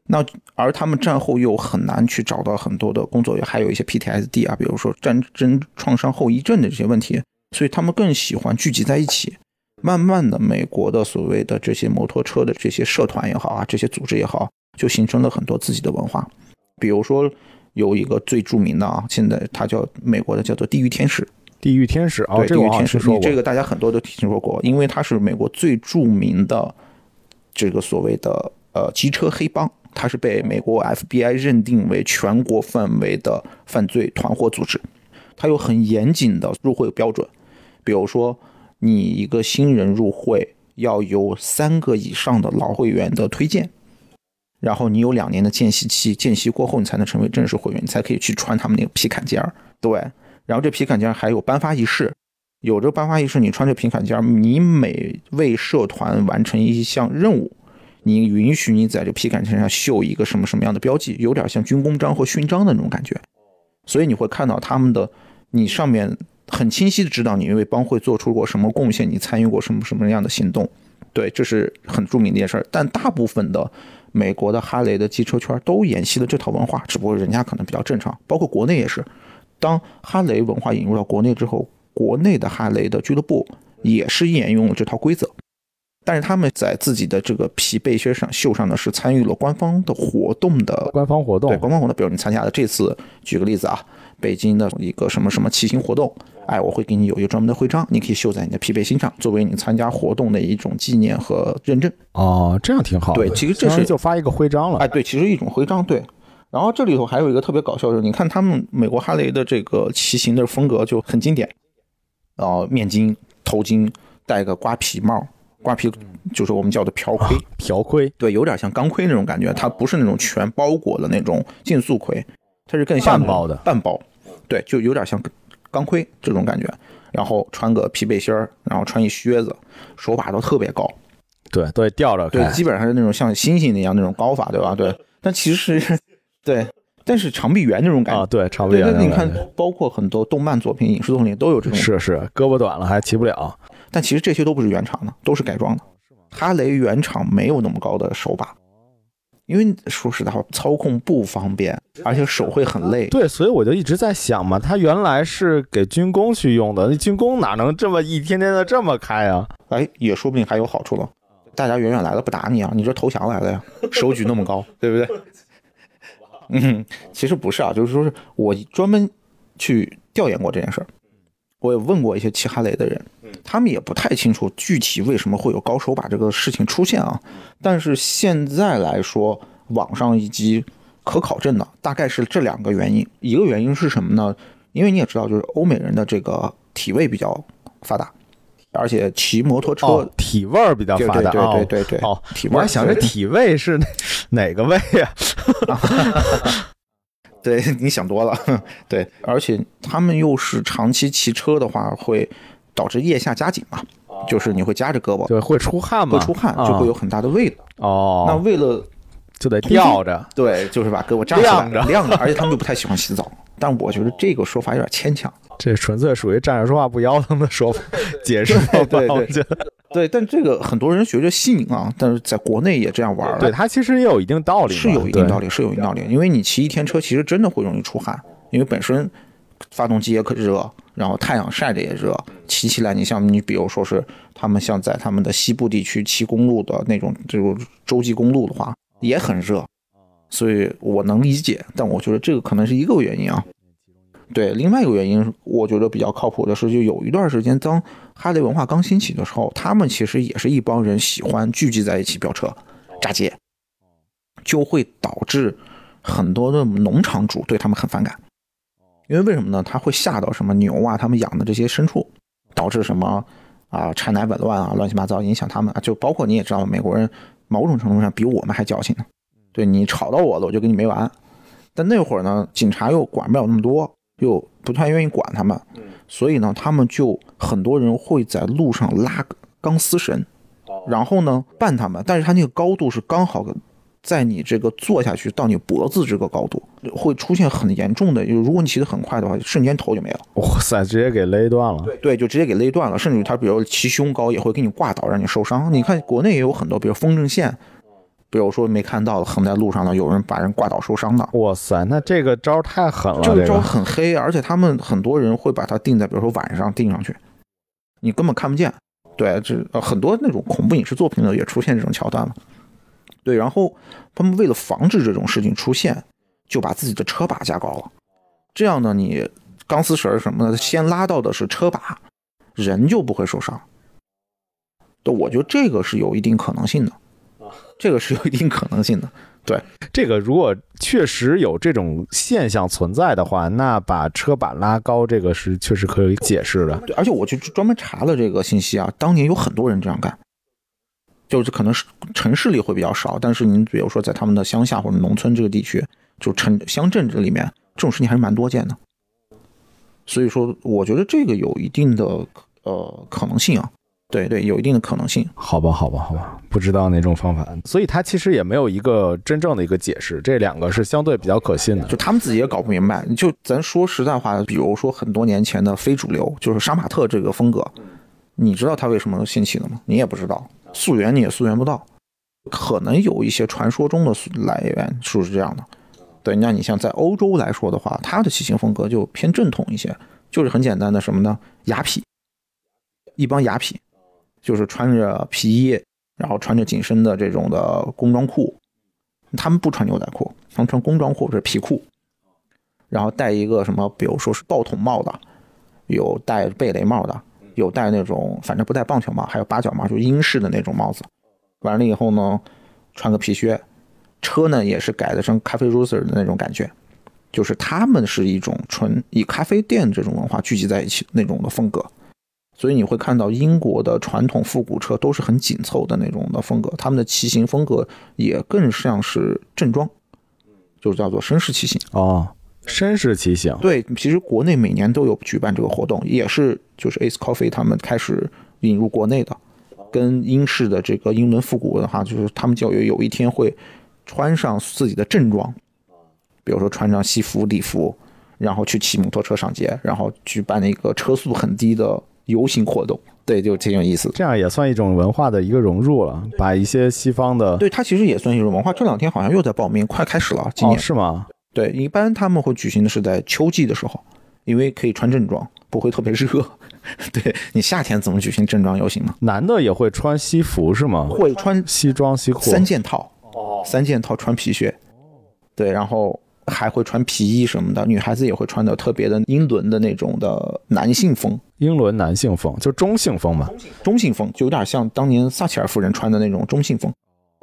[0.08, 7.20] 那而他们战后又很难去找到很多的工作，还有一些 PTSD 啊，比如说战争创伤后遗症的这些问题，
[7.56, 9.36] 所以他们更喜欢聚集在一起。
[9.82, 16.26] 慢慢的，美国的所谓的这些摩托车的这些社团也好啊，这些组织也好，就形成了很多自己的文化。
[16.80, 17.30] 比如说
[17.74, 21.28] 有一个最著名的啊，现在它叫美国的叫做地狱天使，
[21.66, 23.18] 地狱天使啊，地狱天使听，说过。
[23.18, 26.72] 你这个大家很多都听说过，因为它是美国最著名的
[27.52, 34.80] 这个所谓的呃机车黑帮，它是被美国 FBI 认定为全国范围的犯罪团伙组织，
[35.36, 37.26] 它有很严谨的入会标准，
[37.82, 38.38] 比如说
[38.78, 43.68] 你一个新人入会要有三个以上的老会员的推荐。
[44.60, 49.52] 然后你有两年的见习期，见习过后你才能成为正式会员，你才可以去穿他们那个皮坎肩儿。
[49.80, 50.00] 对，
[50.46, 52.12] 然后这皮坎肩还有颁发仪式，
[52.60, 57.50] 有这个颁发仪式，你穿这皮坎肩，你每为社团完成一项任务，
[58.04, 63.20] 你允许你在这皮坎肩上绣一个什么什么样的标记，有点像军功章或勋章的那种感觉。
[63.84, 65.10] 所以你会看到他们的，
[65.50, 66.16] 你上面
[66.48, 70.68] 很清晰的知道你为帮会做出过什么贡献，你参与过什么什么样的行动。
[71.12, 72.66] 对，这是很著名的一件事儿。
[72.70, 73.70] 但大部分的
[74.12, 79.04] 美国的哈雷的机车圈都沿袭了这套文化，只不过人家可能比较正常，包括国内也是。
[79.58, 83.46] 当哈雷文化引入到国内之后，国内的哈雷的俱乐部
[83.82, 85.28] 也是沿用了这套规则，
[86.04, 93.80] 但是他们在自己的这个皮背靴上绣上的是参与了官方的活动的官方活动对，官方活动，比如你参加了这次，举个例子啊，
[94.20, 96.14] 北京的一个什么什么骑行活动，
[96.46, 101.90] 哎，我会给你有一个专门的徽章，你可以绣在你的皮背心上，作为你参加活动的一种纪念和认证。
[102.12, 103.14] 哦，这样挺好。
[103.14, 104.78] 对其实这是就发一个徽章了。
[104.78, 106.02] 哎，对，其实一种徽章，对。
[106.56, 111.46] 然后这里头还有一个特别搞笑，就是你看他们美国哈雷的这个骑行的风格就很经典，
[112.34, 113.14] 然后面巾、
[113.44, 113.92] 头巾，
[114.24, 115.22] 戴个瓜皮帽，
[115.62, 115.92] 瓜皮
[116.32, 118.10] 就是我们叫的瓢盔，瓢盔。
[118.16, 122.24] 对，有点像钢盔那种感觉，它不是那种全包裹的那种竞速盔，
[122.64, 123.54] 它是更像半包的。
[123.56, 124.00] 半包，
[124.48, 125.22] 对，就有点像
[125.70, 126.66] 钢盔这种感觉。
[127.12, 129.54] 然后穿个皮背心儿，然后穿一靴子，
[129.98, 130.90] 手把都特别高，
[131.52, 134.74] 对，都得吊着对，基本上是那种像猩猩那样那种高法，对吧？
[134.74, 135.98] 对，但其实是，
[136.46, 136.64] 对，
[137.04, 138.22] 但是长臂猿那种感觉。
[138.22, 143.58] 啊，对，长臂，猿那你看那种感觉，包括很多动漫作品、影视作品里都有这种，是是，胳膊短了还骑不了。
[143.90, 145.82] 但其实这些都不是原厂的，都是改装的。
[146.30, 148.54] 哈雷原厂没有那么高的手把，
[149.46, 153.08] 因为说实在话，操控不方便，而且手会很累。
[153.08, 159.48] 对，所以我就一直在想嘛，它原来是给军工去用的，那军工哪能这么一天天的这么开啊？
[159.70, 161.08] 哎，也说不定还有好处了。
[161.54, 165.08] 大家远远来了不打你啊，你这投降来了呀，手举那么高，对不对？
[166.48, 169.08] 嗯，其实不是啊，就是说是我专门
[169.58, 170.86] 去调研过这件事儿，
[171.60, 173.04] 我也问过一些骑哈雷的人，
[173.42, 177.20] 他们也不太清楚具体为什么会有高手把这个事情出现啊。
[177.60, 180.64] 但是现在来说，网上以及
[181.04, 183.06] 可考证的大概是这两个原因。
[183.20, 184.34] 一个原因是什么呢？
[184.72, 187.42] 因为你也知道，就是欧美人的这个体位比较
[187.82, 188.12] 发达，
[188.76, 191.30] 而且骑摩托车哦，体味儿比较对发达。
[191.30, 193.86] 对对哦对对对哦，体味儿我还想着体味是哪
[194.30, 195.08] 哪个味呀？
[197.42, 198.36] 对 你想多了，
[198.88, 202.28] 对，而且他们又是长期骑车的话，会
[202.74, 203.80] 导致腋下夹紧嘛，
[204.28, 206.18] 就是你会夹着胳膊，对，会出汗嘛？
[206.18, 207.64] 会出汗，啊就会有很大的味道。
[207.76, 208.84] 哦，那为了
[209.38, 210.26] 就得吊着。
[210.34, 215.32] 对，就是把胳膊扎起来晾着晾着，而且他们又不太喜欢洗澡，但我觉得这个说法有点牵强。
[215.58, 217.80] 这纯粹属于站着说话不腰疼的说法
[218.22, 219.56] 解释对对我觉得。
[219.90, 226.02] 对，但这个很多人学着新颖啊，但是在国内也这样玩儿，对它其实也有一定道理，是有一定道理，是有一定道理。
[226.10, 229.08] 因为你骑一天车，其实真的会容易出汗，因为本身
[229.70, 232.14] 发动机也可热，然后太阳晒着也热，
[232.46, 239.64] 骑起来你像你比如说是他们像在他们的西部地区骑公路的那种这种洲际公路的话，也很热，
[240.28, 243.44] 所以我能理解，但我觉得这个可能是一个原因啊。
[244.34, 247.80] 对，另外一个原因，我觉得比较靠谱的是，就有一段时间，当
[248.12, 252.52] 哈雷文化刚兴起的时候，他们其实也是一帮人喜欢聚集在一起飙车、
[253.00, 253.32] 炸街，
[254.42, 255.56] 就会导致
[256.02, 258.18] 很多的农场主对他们很反感。
[259.08, 259.62] 因为为什么呢？
[259.62, 262.04] 他会吓到什么牛啊，他们养的这些牲畜，
[262.52, 263.24] 导致什么
[263.68, 265.72] 啊产奶紊乱啊，乱七八糟，影响他们。
[265.80, 267.08] 就包括你也知道，美国人
[267.46, 269.04] 某种程度上比我们还矫情呢。
[269.56, 271.10] 对你吵到我了，我就跟你没完。
[271.72, 273.90] 但那会儿呢，警察又管不了那么多，
[274.20, 275.58] 又不太愿意管他们，
[276.06, 279.24] 所以呢，他们就很多人会在路上拉
[279.62, 280.26] 钢丝绳，
[280.86, 283.46] 然后呢绊他们，但是他那个高度是刚好
[284.02, 286.62] 在你这个坐下去到你脖子这个高度，
[286.94, 290.20] 会出现很严重的，就是如果你骑得很快的话，瞬间头就没了。
[290.34, 291.82] 哇塞，直接给勒断了。
[292.02, 295.72] 对，就直接给勒断了，甚至于他比如骑胸高也会给你挂倒，让你受伤。
[295.72, 297.58] 你看国内也有很多，比如风筝线，
[298.28, 301.28] 比如说没看到横在路上的，有人把人挂倒受伤的。
[301.32, 307.16] 哇塞，那这个招太狠了，这个招很黑，而且他们很多人会把它定在，比如说晚上定上去，
[308.00, 308.72] 你根本看不见。
[309.16, 312.34] 对，这呃很多那种恐怖影视作品呢也出现这种桥段了。
[313.22, 313.74] 对，然后
[314.14, 316.04] 他们为了防止这种事情出现，
[316.48, 317.90] 就把自己的车把加高了。
[318.52, 319.28] 这样呢，你
[319.66, 321.98] 钢丝绳什么的，先拉到的是车把，
[322.54, 323.60] 人就不会受伤。
[325.02, 326.92] 对，我觉得这个是有一定可能性的，
[327.78, 329.10] 这个是有一定可能性的。
[329.46, 329.62] 对
[329.92, 336.76] 这个如果确实有这种现象存在的话，那把车把拉高，这个是确实可以解释的。
[336.80, 340.18] 对，而且我去专门查了这个信息啊，当年有很多人这样干，
[341.28, 345.84] 就是可能是城市里会比较少，但是您比如说在他们的乡下或者农村这个地区，
[346.18, 348.76] 就城乡镇这里面，这种事情还是蛮多见的。
[350.06, 352.04] 所以说，我觉得这个有一定的
[352.64, 353.70] 呃可能性啊，
[354.08, 355.28] 对对，有一定的可能性。
[355.34, 361.84] 好吧，好吧，好吧，不知道哪种方法，所以他其实也没有一个真正的一个解释，这两个是相对比较可信的。
[361.88, 363.04] 就他们自己也搞不明白。
[363.16, 367.64] 就咱说实在话，比如说很多年前的非主流，就是杀马特这个风格，
[368.36, 369.80] 你知道它为什么兴起的吗？
[369.86, 371.84] 你也不知道，溯源你也溯源不到，
[372.50, 374.12] 可能有一些传说中的
[374.44, 375.64] 来源是不是这样的？
[376.22, 379.96] 对，那你像在欧洲来说的话，它的骑行风格就偏正统一些，
[380.30, 381.36] 就是很简单的什么呢？
[381.64, 382.02] 雅痞，
[383.16, 383.74] 一帮雅痞，
[384.46, 385.82] 就是穿着皮衣，
[386.16, 388.56] 然后穿着紧身的这种的工装裤，
[389.36, 391.82] 他们不穿牛仔裤，他们穿工装裤是皮裤，
[392.88, 395.12] 然后戴一个什么，比如说是爆筒帽的，
[395.88, 397.20] 有戴贝雷帽的，
[397.56, 401.02] 有戴那种反正不戴棒球帽，还有八角帽，就英式的那种帽子。
[401.62, 402.40] 完了以后呢，
[402.94, 403.60] 穿个皮靴，
[404.22, 406.70] 车呢也是改的成咖啡 roaster 的那种感觉，
[407.32, 411.84] 就是他们是一种纯以咖啡店这种文化聚集在一起那种的风格。
[412.56, 419.88] 所以你会看到英国的传统复古车都是很紧凑的那种的风格，他们的骑行风格也更像是正装，
[420.80, 421.78] 就是叫做绅士骑行。
[421.92, 422.26] 哦，
[422.66, 428.28] 绅士骑行，对，其实国内每年都有举办这个活动，也是就是 Ace Coffee 他们开始
[428.60, 429.36] 引入国内的，
[429.92, 433.54] 跟英式的这个英伦复古文化，就是他们就有有一天会
[434.06, 435.54] 穿上自己的正装，
[436.42, 437.94] 比如说穿上西服礼服，
[438.38, 444.14] 然后去骑摩托车上街，然后举办了一个车速很低的游行活动，对，就挺有意思的。
[444.14, 448.72] 这样也算一种文化的一个融入了，把一些西方的对，它其实也算一种文化。
[448.72, 450.78] 这两天好像又在报名，快开始了，今哦年。
[450.78, 451.26] 是吗？
[451.54, 453.98] 对，一般他们会举行的是在秋季的时候，
[454.44, 456.28] 因为可以穿正装，不会特别热。
[457.12, 459.14] 对你夏天怎么举行正装游行呢？
[459.20, 461.08] 男的也会穿西服是吗？
[461.10, 464.72] 会穿西装西裤三件套哦，三件套穿皮靴，
[465.56, 467.84] 对，然后还会穿皮衣什么的。
[467.86, 473.50] 女孩子也会穿的特别的英伦的那种的男性风，英伦男性风，就中性风嘛。
[473.82, 476.92] 中性风，就有点像当年撒切尔夫人穿的那种中性风，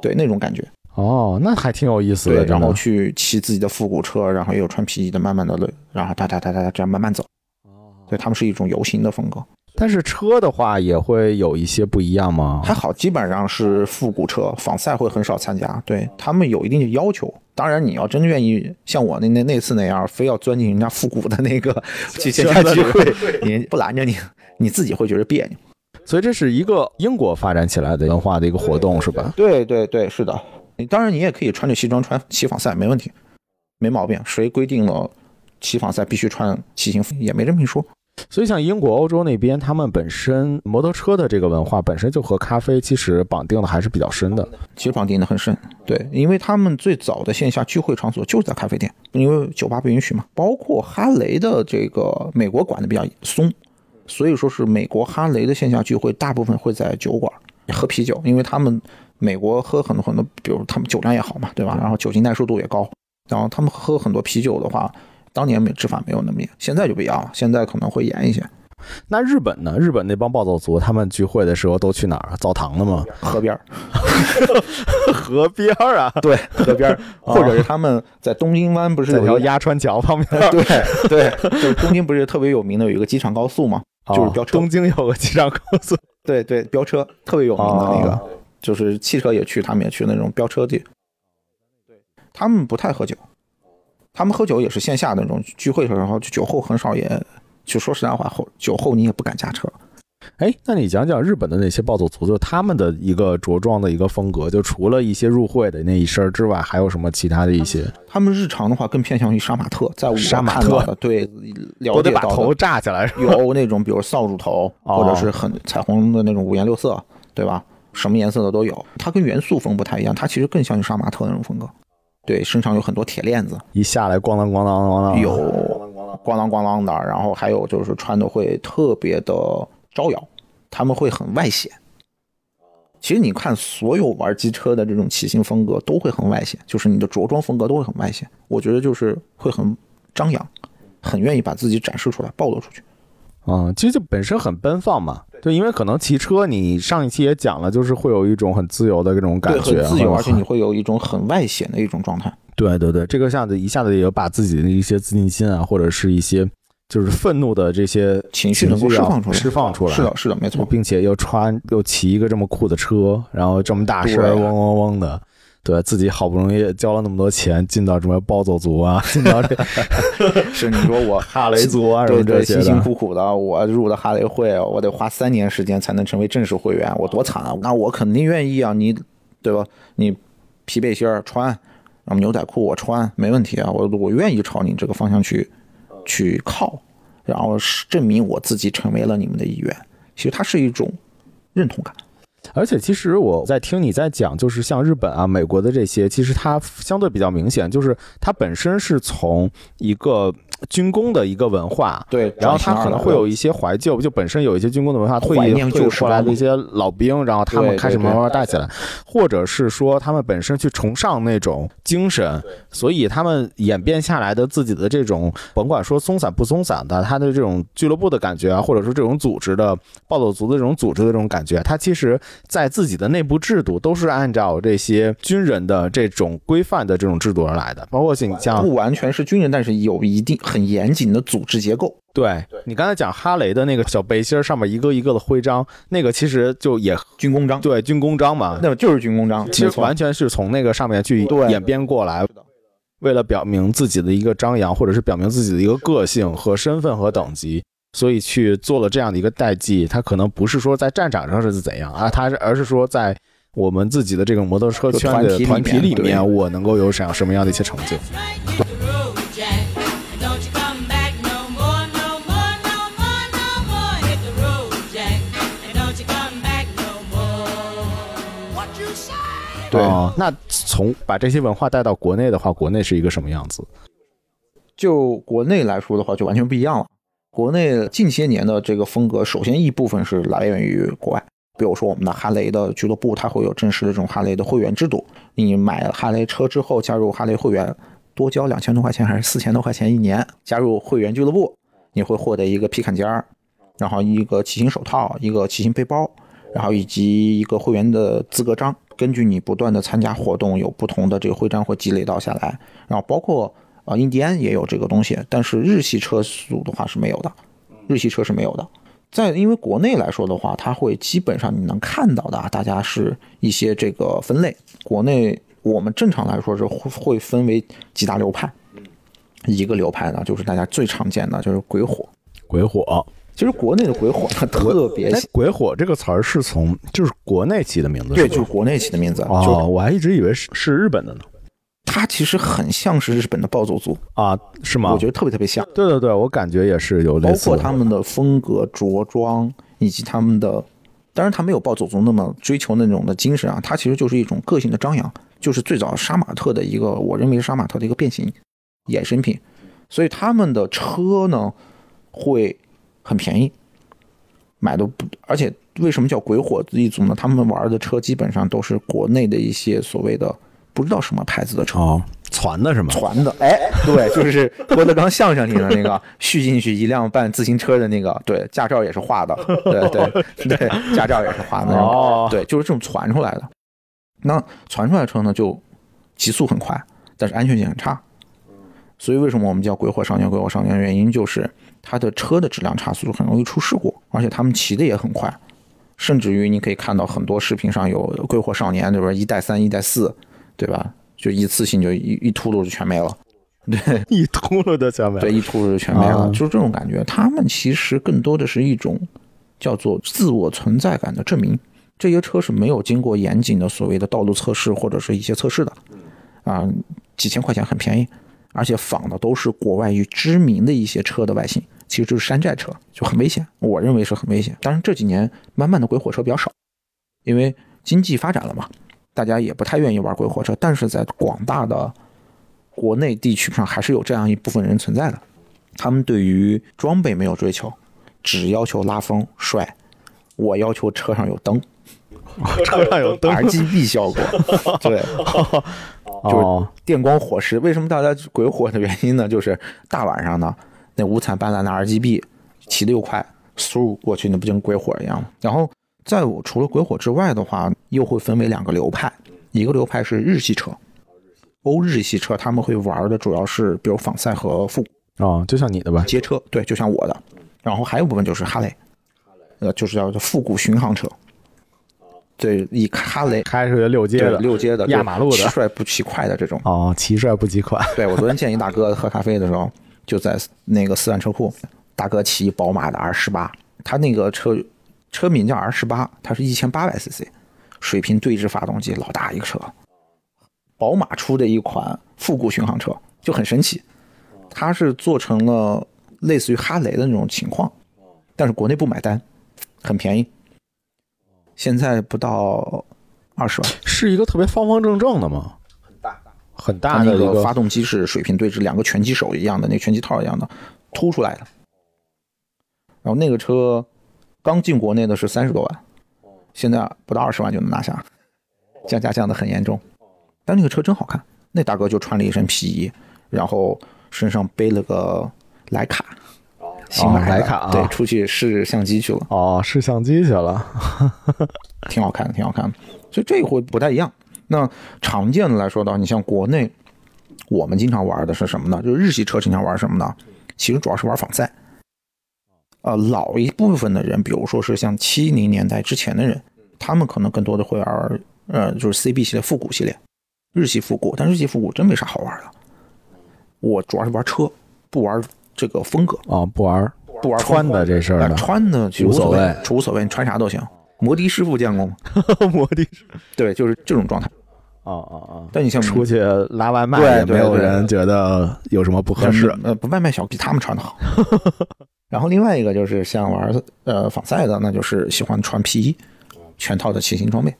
[0.02, 0.66] 对那种感觉。
[0.94, 2.44] 哦，那还挺有意思对，的。
[2.46, 5.58] 然后去骑自己的复古车，然后也有穿皮衣的，慢慢的，
[5.92, 7.24] 然后哒哒哒哒哒这样慢慢走。
[7.64, 9.42] 哦对他们是一种游行的风格，
[9.76, 12.62] 但是车的话也会有一些不一样吗？
[12.64, 15.82] 还好，基本上是复古车，仿赛会很少参加。
[15.84, 21.82] 对他们有一定的要求，当然你要真愿意像我那那那次那样，非要钻进人家复古的那个
[22.20, 24.16] 去线下聚会， 你不拦着你，
[24.58, 25.58] 你自己会觉得别扭。
[26.04, 29.32] 所以这是一个英国发展起来的文化的一个活动，是吧？
[29.34, 30.40] 对对对，是的。
[30.76, 33.10] 你当然你也可以穿着西装穿骑仿赛，没问题，
[33.78, 34.20] 没毛病。
[34.24, 35.10] 谁规定了
[35.60, 37.84] 骑仿赛必须穿骑行服也没这么一说。
[38.30, 44.48] 所以像英国、欧洲那边，他们本身摩托车的这个文化本身就和咖啡其实绑定的还是比较深的。
[44.74, 50.24] 其实绑定的很深，对，因为他们最早的线下聚会场所就是在咖啡店，因为酒吧不允许嘛。
[50.34, 53.52] 包括哈雷的这个美国管的比较松，
[54.06, 57.32] 所以说是美国哈雷的线下聚会大部分会在酒馆
[57.68, 58.80] 喝啤酒，因为他们
[59.18, 61.78] 美国喝很多很多，比如他们酒量也好嘛，对吧？
[61.80, 62.88] 然后酒精耐受度也高，
[63.30, 64.92] 然后他们喝很多啤酒的话，
[65.34, 68.42] 当年没执法没有那么严，现在就不一样了，现在可能会严一些。
[69.08, 69.76] 那日本呢？
[69.78, 72.36] 日本那帮暴走族，他们聚会的时候都去哪儿啊？
[72.36, 73.02] 澡堂子吗？
[73.20, 73.60] 河边儿，
[75.12, 80.50] 河边儿啊， 对，河边儿， 或者是他们在东京湾不是有条鸭川桥旁边。
[80.50, 80.62] 对
[81.08, 83.82] 对，就是东京不是特别有名的有一个机场高速吗，
[84.14, 84.52] 就是飙车。
[84.52, 88.28] 东京有个机场高速，对对，飙车特别有名的那个，哦
[88.60, 90.82] 就是汽车也去，他们也去那种飙车地。
[91.86, 91.96] 对，
[92.32, 93.14] 他们不太喝酒，
[94.14, 97.20] 他们喝酒也是线下的那种聚会的时候，酒后很少也，
[97.64, 99.68] 就说实在话，后酒后你也不敢驾车。
[100.38, 107.84] 哎，那你讲讲日本的那些暴走族，就他们的一个着装的一个风格，就除了一些入会的那一身之外，还有什么其他的一些？
[108.06, 117.02] 他们日常的话更偏向于杀马特，在我杀马特对，了都得解到的把头炸起来，有那种比如扫帚头，哦或者是很彩虹的那种五颜六色，
[117.34, 117.62] 对吧？
[117.92, 118.86] 什么颜色的都有。
[118.96, 121.68] 它跟元素风不太一样，它其实更像是杀马特那种风格。
[122.26, 125.30] 对，身上有很多铁链子，一下来咣当咣当咣当，有
[126.24, 129.34] 咣啷咣啷的，然后还有就是穿的会特别的
[129.92, 130.28] 招摇，
[130.70, 131.70] 他们会很外显。
[132.98, 138.26] 其实你看，所有玩机车的这种骑行风格都会很外显，就是你的着装风格都会很外显。
[138.48, 139.76] 我觉得就是会很
[140.14, 140.48] 张扬，
[141.02, 142.82] 很愿意把自己展示出来，暴露出去。
[143.46, 145.22] 嗯，其实就本身很奔放嘛。
[145.42, 152.32] 对，因为可能骑车，你上一期也讲了，就是会有一种很自由的这种感，觉，很自由，而且你会有一种很外显的一种状态。
[152.56, 156.48] 对对对，这个下子一下子也把自己的一些自信心啊，或者是一些
[156.88, 159.92] 就是愤怒的这些情绪能够释放出来，释放出来。
[159.92, 160.64] 是的，是的，没错。
[160.64, 165.20] 并且又穿又骑一个这么酷的车，然后这么大声，嗡嗡嗡的，
[165.64, 169.56] 对自己好不容易交了那么多钱，进到什么暴走族啊，进到这
[170.52, 177.56] 是你说我哈雷族啊什么这对对，些辛辛，苦苦的，我入的哈雷会，我得花三年时间才能成为正式会员，我多惨啊！
[177.62, 178.94] 那我肯定愿意啊，你
[179.40, 179.64] 对吧？
[179.96, 180.14] 你
[180.66, 181.46] 皮背心儿穿，
[182.04, 185.50] 然后牛仔裤我穿，没问题啊，我我愿意朝你这个方向去
[186.04, 186.78] 去靠，
[187.24, 189.74] 然后是证明我自己成为了你们的一员。
[190.14, 190.92] 其实它是一种
[191.54, 191.94] 认同感。
[192.52, 200.32] 而且其实我在听你在讲，就是像日本啊、美国的这些，其实它相对比较明显，就是它本身是从一个
[200.70, 208.70] 军工的一个文化，对然后它可能会有一一些怀旧，就本身有一些军工的文化，退役退役怀念旧时光过来的一些老兵，然后他们开始慢慢带起来，
[209.04, 219.76] 或者是说他们本身去崇尚那种精神，所以他们演变下来的自己的这种，甭管说松散不松散的，他的这种俱乐部的感觉啊，或者说这种组织的
[220.06, 222.18] 暴走族的这种组织的这种感觉，它其实
[222.48, 231.94] 在自己的内部制度都是按照这些军人的这种规范的这种制度而来的，包括你像不完全是军人，但是有一定很严谨的组织结构。
[232.12, 241.50] 对你刚才讲哈雷的那个小背心儿上面一个一个的徽章，那个其实就也军功章，对军功章嘛，那就是军功章，其实完全是从那个上面去对。
[241.50, 242.24] 演变过来，
[243.00, 253.16] 为了表明自己的一个张扬，或者是表明自己的一个个性和身份和等级，所以去做了这样的一个代际它可能不是说在战场上是怎样啊它是而是说在
[253.54, 257.96] 我们自己的这个摩托车圈的团体里面我能够有什样什么样的一些成就。
[269.70, 269.80] 对。
[269.80, 273.64] 啊那从把这些文化带到国内的话国内是一个什么样子？
[274.76, 276.86] 就国内来说的话就完全不一样了。
[277.34, 281.20] 国内近些年的这个风格，首先一部分是来源于国外，
[281.58, 285.04] 比如说我们的哈雷的俱乐部，它会有正式的这种哈雷的会员制度。
[285.34, 287.74] 你买了哈雷车之后，加入哈雷会员，
[288.14, 291.52] 多交两千多块钱还是四千多块钱一年，加入会员俱乐部，
[291.94, 293.24] 你会获得一个皮坎肩儿，
[293.78, 296.08] 然后一个骑行手套，一个骑行背包，
[296.54, 298.72] 然后以及一个会员的资格章。
[298.96, 303.52] 根据你不断的参加活动，有不同的这个徽章会积累到下来，然后包括
[303.84, 307.32] 啊，印第安也有这个东西，但是日系车速的话是没有的，
[307.86, 308.66] 日系车是没有的。
[309.12, 314.56] 在因为国内来说的话，它会基本上你能看到的啊，大家是一些这个分类。
[314.82, 318.52] 国内我们正常来说是会会分为几大流派，
[319.46, 322.08] 一个流派呢就是大家最常见的就是鬼火。
[322.48, 331.20] 鬼火，其实国内的鬼火它特别哎，鬼火这个词儿是从就是国内起的名字，对，就是国内起的名字，哦，我还一直以为是是日本的呢。
[331.94, 334.92] 它其实很像是日本的暴走族，啊，是吗？
[334.92, 335.64] 我觉得特别特别像。
[335.72, 337.54] 对对对，我感觉也是有包类似包。
[337.54, 340.64] 括他们的风格、着装以及他们的，
[341.12, 348.28] 当然他没有暴走族那么追求那种的精神啊，他其实就是一种个性的张扬，就是最早杀马特的一个，我认为是杀马特的一个变形
[348.86, 349.38] 衍生品，
[349.88, 351.52] 所以他们的车呢
[352.10, 352.58] 会
[353.04, 353.52] 很便宜，
[354.58, 357.14] 买的不，而且为什么叫鬼火一族呢？
[357.16, 360.34] 他们玩的车基本上都是国内的一些所谓的
[360.74, 362.88] 不知道什么牌子的车，哦，传的是吗？
[362.92, 369.34] 传的，哎，对， 就是郭德纲相声里的那个 续进去一辆半自行车的那个，对，驾照也是画的，
[369.64, 370.24] 对对
[370.56, 373.42] 对，驾照也是画的哦对，就是这种传出来的。
[374.22, 375.58] 那传出来的车呢，就
[376.16, 376.78] 极速很快，
[377.16, 378.00] 但是安全性很差。
[378.98, 380.28] 所以为什么我们叫鬼火少年？
[380.30, 381.48] 鬼火少年原因就是
[381.82, 385.32] 它的车的质量差，速度很容易出事故，而且他们骑的也很快，
[385.96, 389.12] 甚至于你可以看到很多视频上有鬼火少年，对吧？
[389.12, 390.14] 一代三、一代四，
[390.56, 390.94] 对吧？
[391.16, 393.16] 就一次性就一一秃噜就全没了。
[393.66, 393.78] 对
[394.10, 395.20] 一秃噜的全没了。
[395.20, 397.02] 对，一秃噜就全没了，啊就是这种感觉。
[397.04, 399.00] 他们其实更多的是一种
[399.58, 401.58] 叫做自我存在感的证明。
[401.96, 405.72] 这些车是没有经过严谨的所谓的道路测试或者是一些测试的，
[406.42, 406.68] 啊，
[407.16, 408.06] 几千块钱很便宜，
[408.52, 413.46] 而且仿的都是国外与知名的一些车的外形，其实就是山寨车，就很危险。
[413.60, 414.56] 我认为是很危险。
[414.60, 416.50] 当然这几年慢慢的鬼火车比较少，
[417.22, 418.68] 因为经济发展了嘛，
[419.14, 421.90] 大家也不太愿意玩鬼火车，但是在广大的
[422.74, 425.18] 国内地区上还是有这样一部分人存在的，
[425.76, 427.72] 他们对于装备没有追求，
[428.22, 429.76] 只要求拉风帅，
[430.36, 431.60] 我要求车上有灯
[432.64, 433.32] 车上有灯。
[433.32, 434.20] ，RGB 效果，
[434.82, 434.98] 对，
[436.24, 437.58] 就是哦，电光火石。
[437.60, 439.28] 为什么大家鬼火的原因呢？
[439.28, 439.56] 就是
[439.88, 440.52] 大晚上呢，
[440.96, 442.20] 那五彩斑斓的 RGB
[442.66, 443.24] 骑得又快，
[443.56, 445.28] 嗖过去，那不就跟鬼火一样吗？
[445.40, 445.70] 然后
[446.04, 449.12] 在我除了鬼火之外的话，又会分为两个流派，
[449.52, 450.70] 一个流派是日系车，
[451.62, 455.24] 欧日系车他们会玩的主要是比如仿赛和复古。
[455.24, 456.04] 哦，就像你的吧。
[456.06, 457.16] 街车，对，就像我的。
[457.62, 458.74] 然后还有部分就是哈雷，
[459.60, 461.08] 呃，就是叫做复古巡航车。
[462.36, 466.60] 对，以哈雷开出去溜街的，溜街的压马路的骑帅不骑快的这种。
[466.64, 467.80] 哦，骑帅不骑快。
[467.94, 469.70] 对我昨天见一大哥喝咖啡的时候，
[470.04, 471.50] 就在那个四万车库，
[471.94, 473.50] 大哥骑宝马的 R 十八，
[473.84, 474.54] 他那个车
[475.14, 477.22] 车名叫 R 十八，它是一千八百 CC，
[477.78, 479.60] 水平对置发动机，老大一个车。
[480.76, 483.80] 宝马出的一款复古巡航车就很神奇，
[484.50, 485.86] 它是做成了
[486.18, 487.70] 类似于哈雷的那种情况，
[488.34, 489.22] 但是国内不买单，
[489.80, 490.28] 很便宜。
[491.54, 492.84] 现在不到
[493.36, 493.70] 二十万。
[493.86, 495.54] 是一个特别方方正正的吗？
[495.80, 496.20] 很大，
[496.54, 500.50] 很大的一个发动机是水平对置，两个拳击手一样的，那个拳击套一样的
[500.92, 501.46] 凸出来的。
[503.02, 503.86] 然后那个车
[504.44, 505.80] 刚进国内的是三十多万，
[506.52, 508.04] 现在不到二十万就能拿下，
[508.86, 509.80] 降价降的很严重。
[510.44, 511.18] 但那个车真好看，
[511.50, 512.92] 那大哥就穿了一身皮衣，
[513.30, 513.80] 然后
[514.10, 515.26] 身上背了个
[515.70, 516.04] 徕卡，
[516.90, 519.26] 新买的徕卡啊对，出去试相机去了。
[519.30, 520.62] 哦，试相机去了。
[521.88, 522.78] 挺好看的，挺好看的。
[523.10, 524.12] 所以这回不太一样。
[524.48, 524.68] 那
[525.00, 526.70] 常见的来说呢，你像国内
[527.48, 528.82] 我们经常玩的是什么呢？
[528.82, 530.14] 就是日系车经常玩什么呢？
[530.58, 531.50] 其实主要是玩仿赛。
[532.84, 536.38] 呃，老一部分的人，比如说是像七零年代之前的人，
[536.78, 539.98] 他们可能更多的会玩呃，就是 CB 系列复古系列，
[540.52, 541.14] 日系复古。
[541.16, 542.44] 但日系复古真没啥好玩的。
[543.60, 544.50] 我主要是玩车，
[544.90, 545.22] 不玩
[545.54, 550.60] 这个风格，哦，不玩不玩穿的这事儿呃的，穿的无所谓谓，无所谓，你穿啥都行。
[551.00, 551.96] 摩的师傅见过吗？
[552.52, 553.06] 摩的是。
[553.34, 554.28] 对，就是这种状态。
[554.82, 555.48] 哦哦哦。
[555.50, 556.20] 但你像出去
[556.50, 559.48] 拉外卖对也没有人觉得有什么不合适。
[559.62, 560.98] 呃，不外卖小比他们穿的好。
[562.08, 565.96] 然后另外一个就是像玩呃仿赛的，那就是喜欢穿皮衣，
[566.56, 567.54] 全套的骑行装备，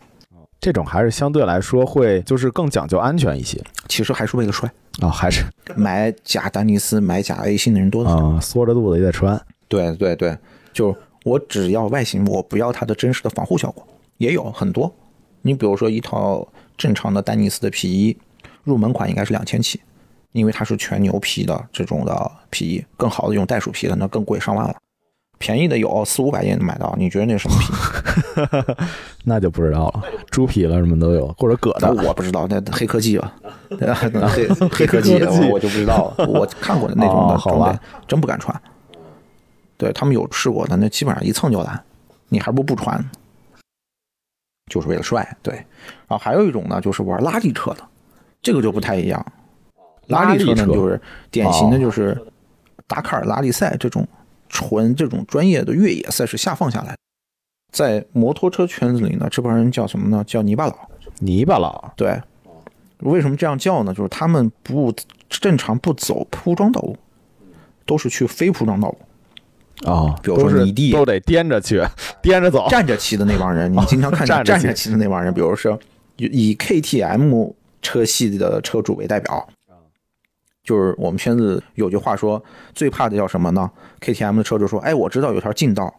[0.60, 4.70] 这种还是相对来说会就是更讲究安全一些其实还是为了帅。
[5.00, 8.04] 啊、还是买假丹尼斯、买假 A 星的人多。
[8.04, 9.40] 啊、缩着肚子也得穿。
[9.66, 10.38] 对对对，
[10.72, 13.84] 就我只要外形，我不要它的真实的防护效果，
[14.18, 14.94] 也有很多。
[15.42, 18.16] 你比如说一套正常的丹尼斯的皮衣，
[18.62, 19.80] 入门款应该是两千起，
[20.34, 24.74] 因为它是全牛皮的这种的皮衣，更好的用袋鼠皮的那更贵上万了。
[25.38, 28.84] 便宜的有四五百也能买到，你觉得那是什么皮？
[29.24, 31.88] 那就不知道了，猪皮了什么都有，或者葛的。
[32.02, 33.32] 我不知道，那黑科技吧，
[34.28, 36.26] 黑黑科技我我就不知道了。
[36.26, 37.78] 我看过的那种的装备，
[38.08, 38.60] 真不敢穿。
[39.76, 41.80] 对他们有试过的，那基本上一蹭就烂，
[42.28, 43.04] 你还不如不穿，
[44.70, 45.36] 就是为了帅。
[45.42, 47.80] 对，然后还有一种呢，就是玩拉力车的，
[48.40, 49.24] 这个就不太一样。
[50.08, 51.00] 拉力车呢，就是
[51.30, 52.16] 典型的哦就是
[52.86, 54.06] 达喀尔拉力赛这种
[54.48, 56.96] 纯这种专业的越野赛事下放下来，
[57.72, 60.22] 在摩托车圈子里呢，这帮人叫什么呢？
[60.26, 60.76] 叫泥巴佬。
[61.20, 62.20] 泥巴佬对，
[62.98, 63.94] 为什么这样叫呢？
[63.94, 64.92] 就是他们不
[65.28, 66.96] 正常不走铺装道路，
[67.86, 68.98] 都是去非铺装道路。
[69.86, 71.82] 哦，比如说泥地都得颠着去，
[72.22, 72.66] 颠着走。
[72.68, 75.78] 站着骑的那帮人，你 经常看见哦站着骑站着骑的那帮人，比如说
[76.16, 77.52] 以 KTM
[77.82, 79.48] 车系的车主为代表。
[80.64, 82.42] 就是我们圈子有句话说，
[82.74, 85.92] 最怕的叫什么呢？KTM 的车主说：“哎，我知道有条近道，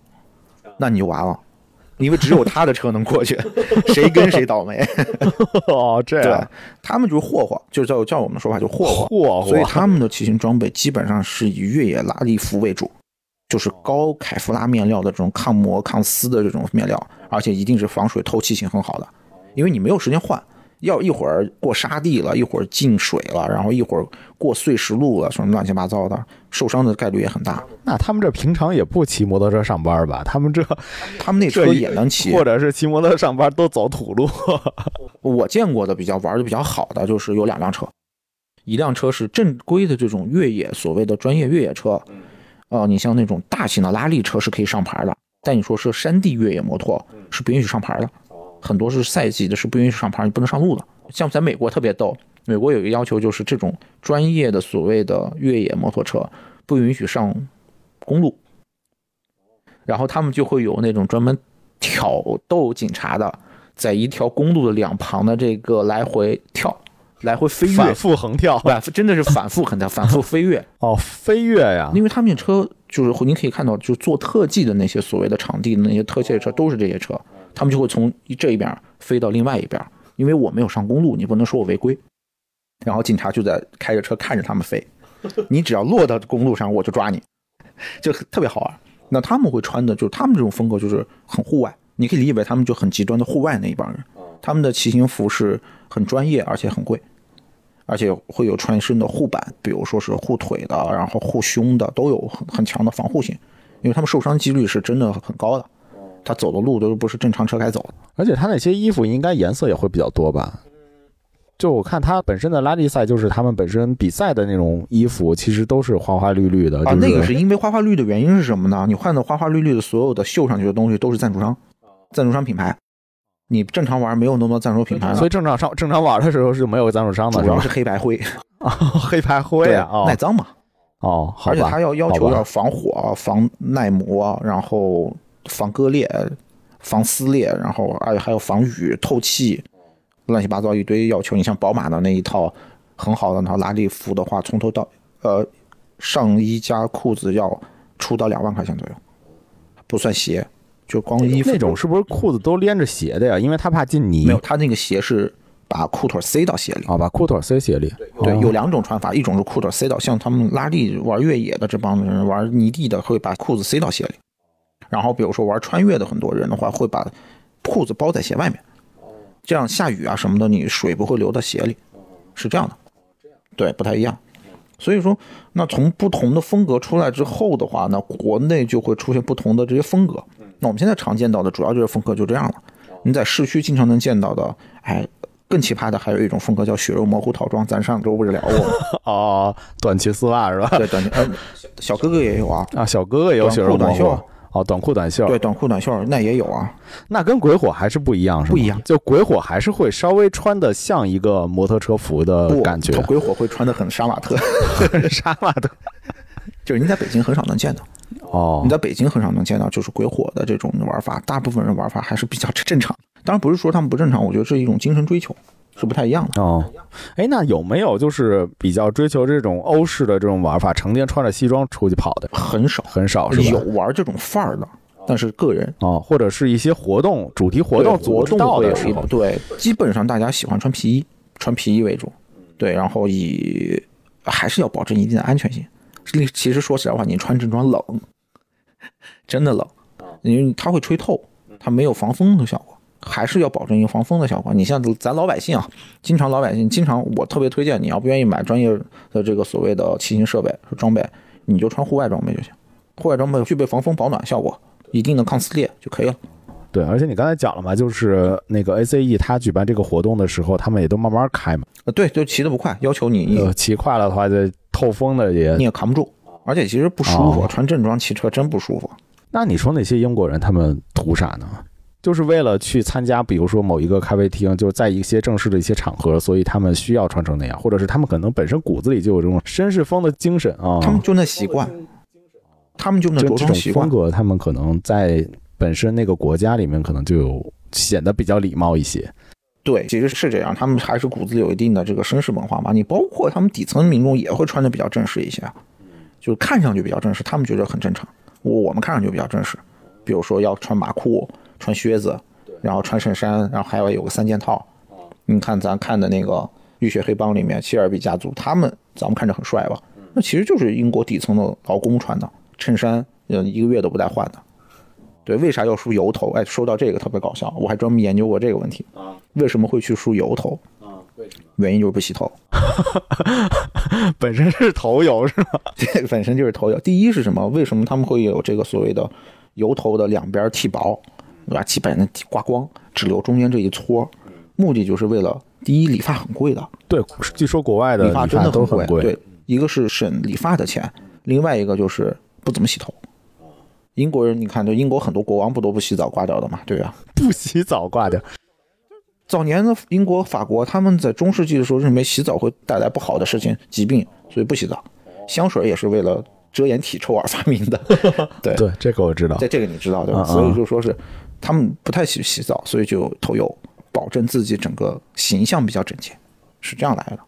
[0.80, 1.40] 那你就完了，
[1.98, 3.40] 因为只有他的车能过去，
[3.94, 4.84] 谁跟谁倒霉。
[5.72, 6.50] ”哦，这对样，
[6.82, 12.90] 他们就是霍霍，就是叫叫我们说法就霍霍，霍霍所以他们的骑行装备基本上是以越野拉力服为主，
[13.50, 19.08] 就是高凯夫拉面料的这种抗磨抗撕的这种面料，而且一定是防水透气性很好的，
[19.54, 20.42] 因为你没有时间换，
[20.82, 24.06] 要一会儿过沙地了，一会儿进水了，然后一会儿
[24.38, 27.64] 过碎石路了，什么乱七八糟的，受伤的概率也很大。
[27.84, 30.22] 那他们这平常也不骑摩托车上班吧？
[30.24, 30.62] 他们这
[31.18, 34.30] 他们那车也能骑，或者是骑摩托车上班都走土路。
[35.22, 37.88] 我见过的比较玩的比较好的就是有两辆车，
[38.64, 42.00] 一辆车是正规的这种越野，所谓的专业越野车，
[42.70, 48.10] 呃，你像那种大型的拉力车是可以上牌的，但你说是山地越野摩托是不允许上牌的，
[48.66, 50.84] 很多是赛季的，是不允许上牌，你不能上路的。
[51.10, 56.28] 像在美国特别逗，美国有一个要求就是这种专业的所谓的越野摩托车
[56.66, 57.32] 不允许上
[58.00, 58.36] 公路，
[59.86, 61.38] 然后他们就会有那种专门
[61.80, 63.32] 挑逗警察的，
[63.76, 66.76] 在一条公路的两旁的这个来回跳，
[67.22, 70.66] 来回飞跃反，复横跳 反复真的是反复横跳，反复飞跃。
[70.80, 71.92] 哦，飞跃呀！
[71.94, 77.20] 因为他们那车就是你可以看到，就是做特技的那些所谓的场地的那些特技车都是这些车，
[77.56, 79.84] 他们就会从这一边飞到另外一边，
[80.18, 81.98] 因为我没有上公路，你不能说我违规。
[82.86, 84.86] 然后警察就在开着车看着他们飞，
[85.50, 87.24] 你只要落到公路上，我就抓你，
[88.02, 88.80] 就特别好玩。
[89.08, 94.04] 那他们会穿的就是他们这种风格，就是很户外，你可以理解为他们就很极端的户外那一帮人。
[94.42, 97.02] 他们的骑行服是很专业，而且很贵，
[97.86, 103.36] 而且会有穿身的护板，比如说是护腿的，然后护胸的，都有很很强的防护性，
[103.82, 105.66] 因为他们受伤几率是真的很高的。
[106.26, 107.94] 他走的路都不是正常车该走的。
[108.16, 110.60] 而且他那些衣服应该颜色也会比较多吧？
[111.58, 116.80] 就我看他本身的拉力赛，就是他们本身比赛的那种衣服，其实都是花花绿绿的。
[116.80, 118.86] 啊，那个是因为花花绿的原因是什么呢？
[118.90, 121.56] 你换的花花绿绿的所有的绣上去的东西都是赞助商，
[122.12, 122.76] 赞助商品牌。
[123.48, 127.70] 你正常玩没有那么多赞助品牌，所以正常上正常玩的时候是没有赞助商的，主要是？
[127.70, 128.20] 黑白灰，
[128.58, 128.70] 啊，
[129.10, 130.48] 黑白灰啊，哦耐脏嘛。
[131.00, 135.16] 哦，好，而且它要要求要防火、防耐磨，然后
[135.46, 136.10] 防割裂、
[136.80, 139.64] 防撕裂，然后还还有防雨、透气，
[140.28, 141.36] 乱七八糟一堆要求。
[141.36, 142.54] 你像宝马的那一套
[142.96, 144.88] 很好的那套拉力服的话，从头到
[145.22, 145.46] 呃
[146.00, 147.62] 上衣加裤子要
[147.98, 148.96] 出到两万块钱左右，
[149.88, 150.46] 不算鞋，
[150.88, 153.40] 就光衣服那种是不是裤子都连着鞋的呀？
[153.40, 155.34] 因为他怕进泥没有，他那个鞋是
[155.68, 156.86] 把裤腿塞到鞋里。
[156.86, 157.92] 啊，把裤腿塞鞋里。
[158.22, 164.14] 对，哦有两种穿法，一种是裤腿塞到，像他们拉力玩越野的这帮人，玩泥地的会把裤子塞到鞋里，
[164.90, 167.06] 然后比如说玩穿越的很多人的话，会把
[167.64, 168.60] 裤子包在鞋外面，
[169.44, 171.76] 这样下雨啊什么的，你水不会流到鞋里，
[172.34, 172.76] 是这样的，
[173.56, 174.18] 对，不太一样。
[174.78, 175.18] 所以说，
[175.54, 180.22] 那从不同的风格出来之后的话，那国内就会出现不同的这些风格。
[180.60, 182.54] 那我们现在常见到的主要就是风格就这样了。
[183.04, 185.08] 你在市区经常能见到的，哎，
[185.48, 188.66] 更奇葩的还有一种风格叫血肉模糊套装，咱上周不是聊过吗？
[189.06, 190.68] 哦，短裙丝袜是吧？
[190.78, 191.30] 对，短裙，呃，
[191.80, 194.26] 小哥哥也有啊，啊，小哥哥也有血肉模糊裤短袖。
[194.56, 195.28] 哦，短裤短袖。
[195.28, 196.74] 对，，短裤短袖那也有啊。
[197.10, 198.52] 那跟鬼火还是不一样，是吗？
[198.52, 202.98] 不一样就鬼火还是会稍微穿的像一个摩托车服的，感觉。
[203.02, 204.38] 鬼火会穿的很杀马特，
[205.10, 205.70] 杀马特。
[206.64, 207.84] 就是你在北京很少能见到，
[208.32, 212.96] 哦你，在北京很少能见到，就是鬼火的这种玩法，大部分人玩法还是比较正常。
[213.24, 215.36] 当然不是说他们不正常，我觉得是一种精神追求，
[215.76, 216.42] 是不太一样的。
[216.42, 216.64] 哦，
[217.16, 222.30] 哎，那有没有就是比较追求这种欧式的这种玩法，成天穿着西装出去跑的？
[222.32, 223.60] 很少很少是有？
[223.74, 224.68] 玩这种范儿的，
[225.06, 231.06] 但是个人哦，或者是一些活动、主题活动对组织活动会有到的时候，对，基本上大家喜欢穿皮衣，
[231.40, 232.12] 穿皮衣为主，
[232.58, 233.82] 对，然后以
[234.24, 235.66] 还是要保证一定的安全性。
[236.06, 237.82] 其其实说实在话，你穿正装冷，
[239.28, 239.68] 真的冷，
[240.22, 241.20] 因为它会吹透，
[241.60, 242.75] 它没有防风的效果，
[243.06, 244.54] 还是要保证一个防风的效果。
[244.54, 245.70] 你像咱老百姓啊，
[246.02, 248.70] 经常老百姓经常，我特别推荐你要不愿意买专业
[249.14, 251.06] 的这个所谓的骑行设备装备，
[251.46, 252.52] 你就穿户外装备就行，
[252.98, 254.60] 户外装备具备防风保暖效果，
[254.92, 256.16] 一定的抗撕裂就可以了。
[256.72, 261.64] 对，而且你刚才讲了嘛，就是那个 ACE 他举办这个活动的时候，他们也都慢慢开嘛。
[261.86, 265.64] 呃，对，就骑得不快，要求你呃，骑快了的话，这透风的也你。
[265.64, 266.12] 也扛不住，
[266.44, 268.90] 而且其实不舒服，哦穿正装骑车真不舒服。
[269.32, 271.48] 那你说那些英国人他们图啥呢？
[272.06, 280.78] 就是为了去参加，比如说某一个咖啡厅，就是在一些正式的一些场合，所以他们需要穿成那样，或者是他们可能本身骨子里就有这种绅士风的精神啊。
[280.84, 281.68] 他们就那习惯，
[282.78, 283.90] 他们就那着装习惯。
[283.90, 285.28] 风格，他们可能在
[285.58, 289.12] 本身那个国家里面，可能就有显得比较礼貌一些。
[289.64, 292.72] 对，其实是这样，他们还是骨子里有一定的这个绅士文化嘛。
[292.72, 295.42] 你包括他们底层民众也会穿的比较正式一些，
[296.20, 298.08] 就是看上去比较正式，他们觉得很正常。
[298.44, 299.58] 我我们看上去比较正式，
[300.04, 301.28] 比如说要穿马裤、
[301.60, 302.20] 穿靴子，
[302.62, 304.66] 然后穿衬衫，然后还要有个三件套。
[305.26, 306.34] 你看咱看的那个
[306.80, 309.82] 《浴血黑帮》里面切尔比家族，他们咱们看着很帅吧？
[310.14, 314.40] 那其实就是英国底层的劳工穿的衬衫，嗯，一个月都不带换的。
[315.24, 316.32] 对，为啥要梳油头？
[316.34, 319.16] 哎，说到这个特别搞笑，我还专门研究过这个问题啊。
[319.34, 320.60] 为什么会去梳油头？
[321.56, 322.30] 原因就是不洗头，
[324.20, 325.62] 本身是头油是吧？
[325.76, 326.78] 这个本身就是头油。
[326.82, 327.48] 第一是什么？
[327.48, 329.10] 为什么他们会有这个所谓的
[329.54, 331.02] 油头的两边剃薄，
[331.48, 331.64] 对吧？
[331.64, 334.10] 基本上刮光，只留中间这一撮，
[334.56, 337.02] 目的就是为了第一理发很贵的，对，
[337.36, 339.02] 据说国外的理发真的都很贵。
[339.02, 340.92] 对，一个是省理发的钱，
[341.24, 342.94] 另外一个就是不怎么洗头。
[343.96, 346.94] 英国人，你看，就英国很多国王不都不洗澡挂掉的嘛，对吧？
[347.16, 348.20] 不洗澡挂掉。
[349.28, 354.84] 早年的英国、法国，他们在中世纪的时候认为洗澡会带来不好的事情、疾病，所以不洗澡。
[355.28, 357.80] 香水也是为了遮掩体臭而发明的。
[358.44, 359.48] 对，对，这个我知道在。
[359.48, 360.24] 这个你知道对吧？
[360.28, 360.96] 嗯嗯所以就说是
[361.40, 363.58] 他们不太喜洗澡，所以就头油，
[363.92, 366.18] 保证自己整个形象比较整洁，
[366.62, 367.20] 是这样来的。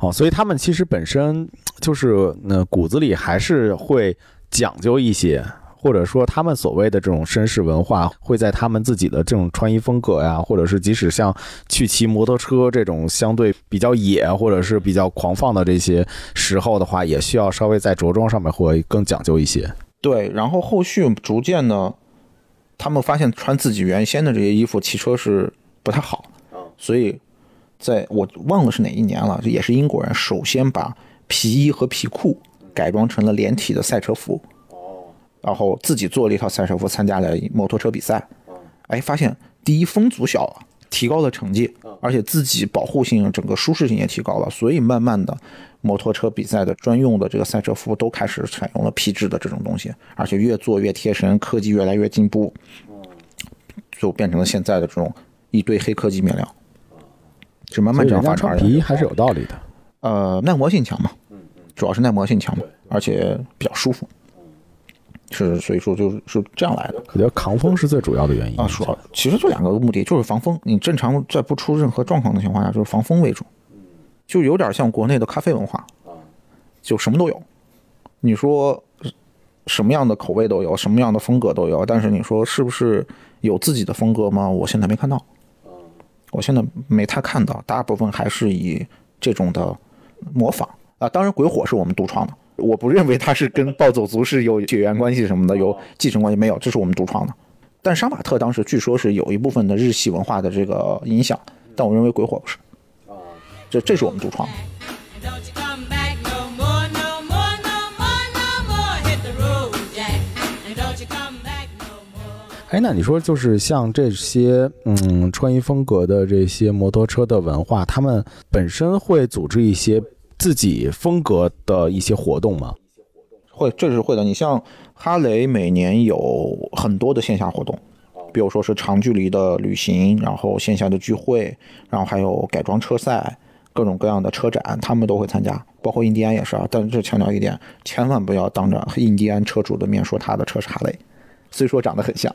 [0.00, 1.46] 哦，所以他们其实本身
[1.80, 4.16] 就是呃骨子里还是会
[4.50, 5.44] 讲究一些，
[5.76, 11.36] 或者说他们所谓的这种绅士文化，会在他们自己的这种穿衣风格呀，或者是即使像
[11.68, 19.70] 去骑摩托车这种相对比较野或者是比较狂放的这些时候的话，也需要稍微在着装上面会更讲究一些。
[20.00, 21.92] 对，然后后续逐渐呢，
[22.80, 25.52] 他们发现穿自己原先的这些衣服骑车是
[25.82, 26.24] 不太好，
[26.78, 27.20] 所以
[27.78, 32.40] 在我忘了是哪一年了，也是英国人首先把皮衣和皮裤
[32.72, 34.40] 改装成了连体的赛车服，
[35.42, 38.26] 然后自己做了一套赛车服参加了摩托车比赛，
[38.86, 41.70] 哎，发现第一风阻小了，提高了成绩，
[42.00, 45.36] 而且自己保护性、整个舒适性也提高了，所以慢慢的，
[45.80, 52.52] 摩托车比赛的专用的这个赛车服都开始采用了皮质的这种东西，而且越做越贴身，科技越来越进步，
[53.92, 55.12] 就变成了现在的这种
[55.50, 56.54] 一堆黑科技面料，
[57.66, 59.60] 就慢慢这样发展而来皮衣还是有道理的。
[60.00, 61.10] 呃，耐磨性强嘛，
[61.74, 64.08] 主要是耐磨性强嘛，而且比较舒服。
[65.32, 67.00] 是所以说就是是这样来的。
[67.06, 70.58] 我觉得扛风是最主要的原因啊，主要其实就两个目的，就是防风。
[70.64, 73.44] 你正常在不出任何状况的情况下，就是防风为主，
[74.30, 75.84] 就有点像国内的咖啡文化，
[76.80, 77.42] 就什么都有。
[78.20, 78.80] 你说
[79.66, 83.04] 什么样的口味都有，什么样的风格都有，但是你说是不是
[83.40, 84.48] 有自己的风格吗？
[84.48, 85.20] 我现在没看到，
[86.30, 88.86] 我现在没太看到，大部分还是以
[89.20, 89.76] 这种的
[90.32, 90.68] 模仿
[90.98, 91.08] 啊。
[91.08, 97.34] 当然，鬼火是我们独创的，我不认为它是跟暴走族是有血缘关系什么的，有继承关系没有，这是我们独创的。
[97.82, 101.36] 但杀马特当时据说是有一部分的日系文化的这个影响，
[101.74, 102.56] 但我认为鬼火不是，
[103.70, 104.54] 这这是我们独创的。
[105.14, 108.96] And don't you come back no more, no more, no more, no more.
[109.04, 110.20] Hit the road, Jack.
[110.66, 112.50] And don't you come back no more.
[112.70, 120.02] 哎，那你说就是像这些嗯穿衣风格的这些摩托车的文化，他们本身会组织一些
[120.36, 122.74] 自己风格的一些活动吗？
[123.52, 124.24] 会，这是会的。
[124.24, 124.60] 你像
[124.94, 127.78] 哈雷每年有很多的线下活动，
[128.32, 131.54] 比如说是长距离的旅行，然后线下的聚会，
[131.90, 133.38] 然后还有改装车赛，
[133.80, 135.58] 各种各样的车展，他们都会参加。
[135.82, 140.98] 包括印第安也是啊，但是这强调一点，千万不要当着印第安车主的面说他的车是哈雷。
[141.50, 142.30] 虽说长得很像，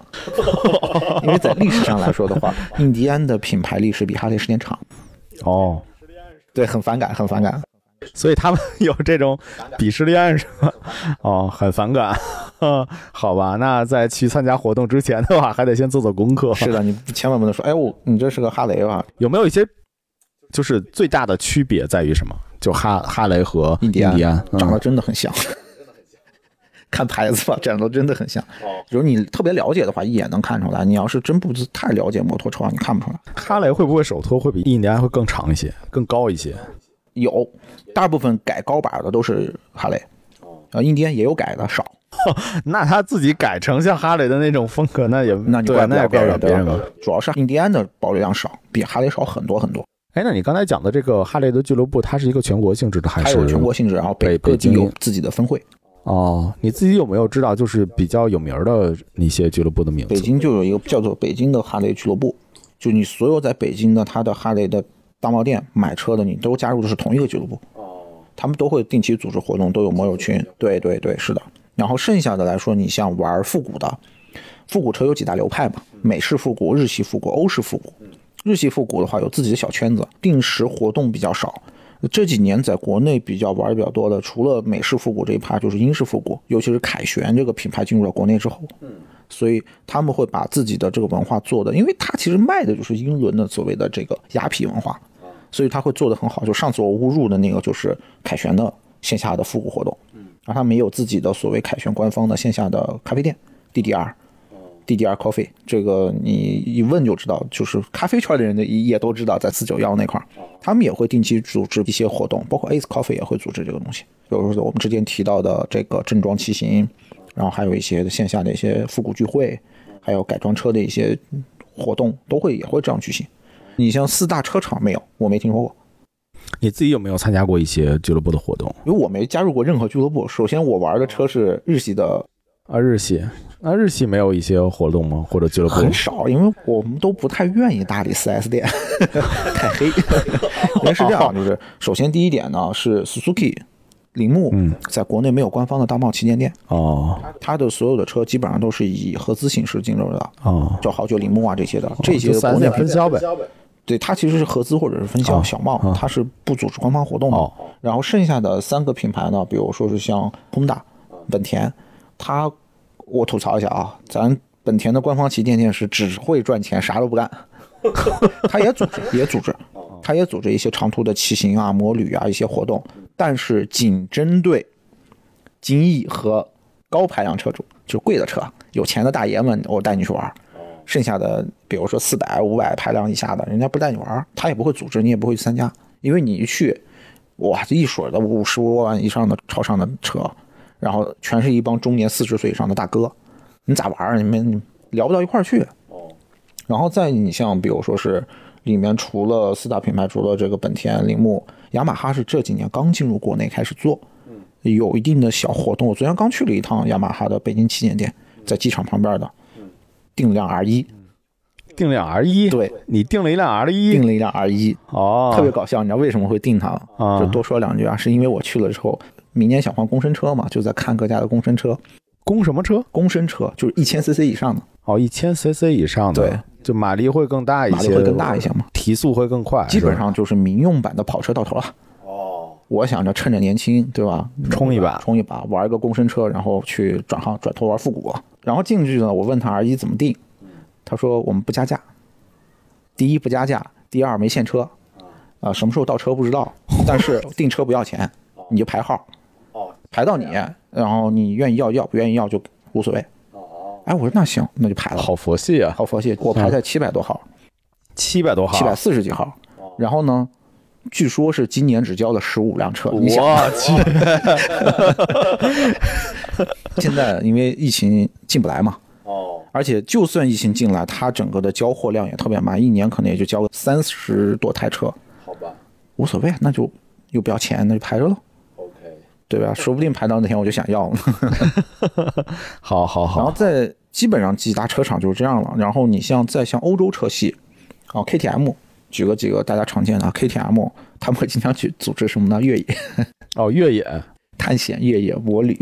[1.22, 4.76] 因为在历史上来说的话，印第安的品牌历史比哈雷时间长。
[5.44, 5.80] 哦，
[6.52, 7.62] 对，很反感，很反感。
[8.16, 9.38] 所以他们 有这种
[9.78, 10.74] 鄙视链是吧？
[11.22, 12.18] 哦，很反感。
[13.12, 16.54] 好吧，那在去参加活动之前的话，还得先做做功课。
[16.56, 19.06] 是的，你千万不能说，哎，我你这是个哈雷吧？
[19.20, 19.66] 有没有一些
[20.52, 22.36] 就是最大的区别在于什么？
[22.62, 25.32] 就哈哈雷和印第安第安长得嗯真的很像。
[26.92, 28.42] 看牌子吧，长得真的很像。
[28.90, 30.86] 比如果你特别了解的话，一眼能看出来。
[30.86, 33.20] 你要是真不是太了解摩托车，你看不出来。
[33.36, 36.56] 哈雷会不会手托会比印第安会更长一些、更高一些？
[37.14, 37.46] 有，
[37.94, 40.02] 大部分改高把的都是哈雷，
[40.72, 41.84] 啊，印第安也有改的，少。
[42.64, 46.80] 那他自己改成像哈雷的那种风格，那也那你怪不那也怪不了了别人，对别人吧吧？？
[47.02, 49.86] 主要是印第安的保留量少，比哈雷少很多很多。
[50.16, 53.36] 哎，那你刚才讲的这个哈雷的俱乐部，它是一个全国性质的还是？
[53.36, 55.62] 它有全国性质，然后北各地北京有自己的分会。
[56.04, 60.14] 哦，你自己有没有知道就是比较有名儿的一些俱乐部的名字？
[60.14, 62.34] 北京就有一个叫做北京的哈雷俱乐部，
[62.80, 64.82] 就你所有在北京的它的哈雷的
[65.20, 67.60] 大贸店买车的，你都加入的是同一个俱乐部。
[67.74, 67.82] 哦
[68.38, 70.46] 他们都会定期组织活动，都有摩友群。
[70.58, 71.42] 对对对，是的。
[71.74, 73.98] 然后剩下的来说，你像玩复古的，
[74.68, 75.82] 复古车有几大流派嘛？
[76.02, 77.94] 美式复古、日系复古、欧式复古。
[78.46, 81.64] 日系复古的话有自己的小圈子，定时活动比较少。
[82.12, 88.62] 这几年在国内比较玩的比较多的，除了美式复古这一趴，就是英式复古，尤其是凯旋这个品牌进入了国内之后，
[89.30, 95.02] 所以他们会把自己的这个文化做的，因为它其实卖的就是英伦的所谓的这个雅痞文化，
[95.52, 96.46] 所以他会做的很好。
[96.46, 98.72] 就上次我误入的那个就是凯旋的
[99.02, 99.98] 线下的复古活动，
[100.44, 103.36] 然后他们也有自己的所谓凯旋官方的线下的咖啡店
[103.74, 104.14] DDR。
[104.86, 110.26] DDR Coffee，这个你一问就知道，就是咖啡圈的人的也都知道，在四九幺那块儿，
[110.62, 116.88] 他们也会定期组织一些活动，包括 Ace Coffee 也会组织这个东西，比如说我们之前提到的这个正装骑行，
[117.34, 119.60] 然后还有一些线下的一些复古聚会，
[120.00, 121.18] 还有改装车的一些
[121.76, 123.26] 活动，都会也会这样举行。
[123.76, 125.76] 你像四大车厂没有，我没听说过，
[126.60, 128.74] 你自己有没有参加过一些俱乐部的活动？
[128.86, 130.28] 因为我没加入过任何俱乐部。
[130.28, 132.26] 首先，我玩的车是日系的
[132.68, 133.24] 啊，日系，
[133.60, 135.24] 那日系没有一些活动吗？
[135.30, 135.76] 或者俱乐部？
[135.76, 138.68] 很少，因为我们都不太愿意搭理 4S 店，
[139.56, 139.86] 太黑。
[139.88, 143.56] 因为是这样，就是首先第一点呢是 Suzuki
[144.14, 153.20] 铃木嗯在国内没有官方的大贸旗舰店，哦它的所有的车基本上都是以合资形式进入的，哦，就豪爵铃木啊这些的，这些就 4S 国内分销呗。
[153.86, 157.38] 对，它其实是合资或者是分销哦小贸哦，它是不组织官方活动的。
[157.38, 160.78] 哦然后剩下的三个品牌呢，比如说是像 Honda、
[161.30, 161.72] 本田，
[162.18, 162.52] 它
[163.06, 167.30] 我吐槽一下啊，咱本田的官方旗舰店是只会赚钱，啥都不干。
[168.50, 169.56] 他也组织，也组织，
[170.02, 172.84] 他也组织一些长途的骑行啊、摩旅啊一些活动，
[173.16, 174.66] 但是仅针对
[175.62, 176.48] 精益和
[176.90, 178.42] 高排量车主，就贵的车，
[178.72, 180.34] 有钱的大爷们，我带你去玩。
[180.88, 186.80] 剩下的，比如说四百、五百排量以下的，人家不带你玩，他也不会组织，你也不会去参加，因为你一去，
[187.38, 190.20] 哇，这一水的五十多万以上的超上的车，
[190.80, 193.12] 然后全是一帮中年四十岁以上的大哥，
[193.66, 194.18] 你咋玩儿？
[194.18, 194.62] 你们
[194.92, 195.66] 聊不到一块儿去。
[196.68, 198.24] 然后再你像比如说是
[198.64, 204.00] 里面除了四大品牌，除了这个本田、铃木、雅马哈是这几年刚进入国内开始做，
[204.64, 205.88] 有一定的小活动。
[205.88, 208.12] 我昨天刚去了一趟雅马哈的北京旗舰店，
[208.46, 209.30] 在机场旁边的，
[210.16, 210.88] 订了辆 R 一，
[211.76, 215.84] 定辆 R 一，对，你订了一辆 R 一，订了一辆 R 一，哦，特别搞笑。
[215.84, 216.82] 你知道为什么会订它吗？
[216.98, 219.00] 啊就多说两句啊，是因为我去了之后，
[219.36, 221.78] 明年想换公升车嘛，就在看各家的公升车。
[222.24, 222.84] 公什么车？
[222.92, 231.64] 公升车，就是一千 CC 以上的，哦，一千 CC 以上的，对，就马力会更大一些，马力会更大一些嘛，提速会更快，基本上就是民用版的跑车到头了。
[232.04, 234.28] 哦，我想着趁着年轻，对吧？
[234.50, 238.12] 冲一把冲一把，玩一个公升车，然后去转行转头玩复古。
[238.42, 240.16] 然后进去呢，我问他 R 一怎么定，
[240.84, 241.80] 他说我们不加价，
[242.96, 244.68] 第一不加价，第二没现车，
[245.42, 246.52] 啊、什么时候到车不知道，
[246.88, 248.10] 但是订车不要钱，
[248.50, 249.06] 你就排号，
[249.96, 250.26] 排到你，
[250.72, 252.42] 然后你愿意要要，不愿意要就
[252.74, 253.00] 无所谓。
[253.86, 255.02] 哎，我说那行，那就排了。
[255.02, 257.22] 好佛系啊，好佛系，我排在七百多号，
[257.96, 259.32] 七百多号，七百四十几号。
[259.78, 260.28] 然后呢，
[260.92, 262.90] 据说是今年只交了十五辆车。
[262.90, 263.72] 我去，
[266.82, 274.94] 现在因为疫情进不来嘛，哦，而且就算疫情进来，它整个的交货量也特别慢，一年可能也就交个三十多台车，
[275.24, 275.54] 好吧。
[275.96, 276.70] 无所谓，那就
[277.12, 278.25] 又不要钱，那就排着喽，，OK，
[279.28, 279.54] 对吧？
[279.54, 280.98] 说不定排到那天我就想要了。
[282.62, 285.54] 好好好然后，在基本上几大车厂就是这样了。
[285.58, 287.36] 然后你像在像欧洲车系，
[287.88, 288.54] 啊 KTM，
[288.90, 292.42] 举个几个大家常见的啊 KTM，他们会经常去组织什么呢？
[292.42, 292.66] 越野、
[293.36, 294.04] 哦，越野
[294.38, 295.58] 探险、越野、摩旅，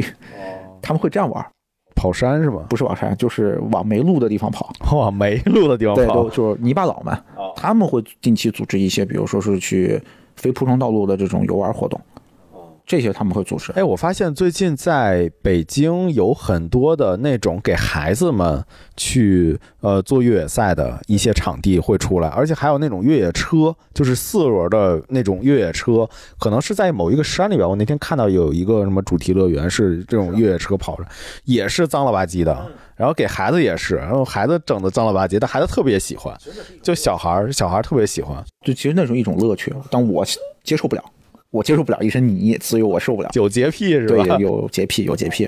[0.82, 1.45] 他们会这样玩，
[1.95, 2.66] 跑山是吧？
[2.68, 4.74] 不是跑山，就是往没路的地方跑。
[4.91, 7.18] 往，没路的地方对，跑都，就是泥巴佬们，
[7.55, 10.01] 他们会定期组织一些，比如说是去
[10.36, 12.01] 非铺装道路的这种游玩活动，
[12.86, 13.71] 这些他们会组织。
[13.73, 18.63] 哎，我发现最近在北京有很多的那种给孩子们
[18.97, 26.07] 去呃做越野赛的一些场地会出来，而且还有那种越野车，就是四轮的那种越野车，
[26.38, 27.67] 可能是在某一个山里边。
[27.67, 31.05] 我那天看到有一个什么主题乐园是这种越野车跑着，
[31.45, 32.71] 也是脏了吧唧的。
[32.95, 36.38] 然后给孩子也是，然后孩子整的脏了吧唧，但孩子特别喜欢，
[36.81, 40.23] 就小孩儿小孩儿特别喜欢，就其实那是一种乐趣，但我
[40.63, 41.03] 接受不了，
[41.54, 43.30] 我接受不了一身泥，所以我受不了。
[43.34, 44.38] 有洁癖是对，吧？
[44.39, 45.47] 有洁癖，有洁癖。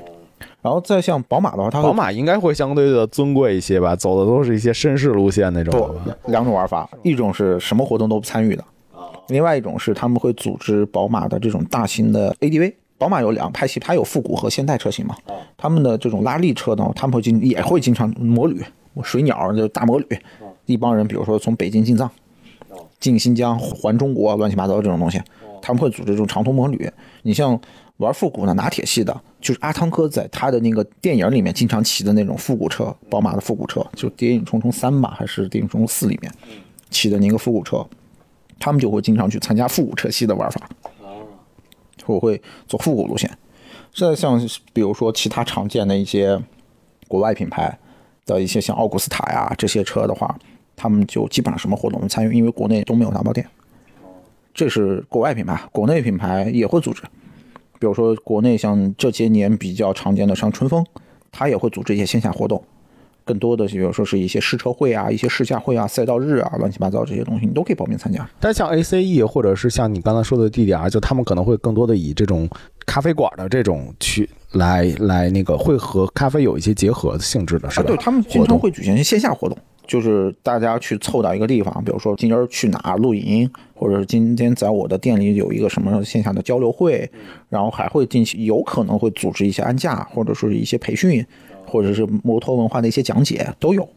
[0.62, 6.30] 然后再像宝马的话，它会宝马应该会相对的尊贵一些吧，走的都是一些绅士路线那种不。
[6.30, 8.64] 两种玩法，一种是什么活动都不参与的，
[9.28, 12.72] 另外一种是他们会组织宝马的这种大型的 ADV。
[12.98, 15.16] 宝马有两派系，它有复古和现代车型嘛。
[15.56, 18.62] 他们的这种拉力车呢，他们会经也会经常摩旅、
[19.02, 20.06] 水鸟就大摩旅，
[20.66, 22.08] 一帮人，比如说从北京进藏、
[23.00, 25.20] 进新疆、环中国，乱七八糟这种东西，
[25.62, 26.90] 他们会组织这种长途摩旅。
[27.22, 27.58] 你像
[27.98, 36.30] 玩复古的拿铁系的，就是阿汤哥在他的那个电影里面经常骑的那种复古车，宝马的复古车，就《谍影重重三》吧，还是《谍影重重四》里面
[36.90, 37.86] 骑的那个复古车，
[38.58, 40.68] 他们就会经常去参加复古车系的玩法。
[42.06, 43.28] 我会走复古路线。
[43.92, 44.38] 现在像
[44.72, 46.40] 比如说其他常见的一些
[47.08, 47.76] 国外品牌
[48.24, 50.38] 的一些像奥古斯塔呀这些车的话，
[50.76, 53.48] 他们就基本上什么活动都参与，因为国内都没有大包店。
[54.56, 57.02] 这是国外品牌，国内品牌也会组织。
[57.78, 60.82] 比如说国内像这些年比较常见的像春风，
[61.30, 62.64] 它也会组织一些线下活动。
[63.22, 68.26] 更多的，比如说是一些试车会啊、一些试驾会啊、赛道日啊、乱七八糟这些东西，你都可以报名参加。
[68.40, 72.48] 但像 ACE 或者是像你刚才说的 DDR，就他们可能会更多的以这种
[72.86, 77.88] 咖啡馆的这种去来来那个会和咖啡有一些结合性质的，是啊，吧？
[77.88, 87.10] 对他们经常会举行一些线下活动，就是大家去凑到一个地方，比如说今儿去哪儿露营，或者是今天在我的店里有一个什么线下的交流会，
[87.48, 91.24] 然后还会进行有可能会组织一些安驾，或者是一些培训，
[91.66, 93.88] 或者是摩托文化的一些讲解都有。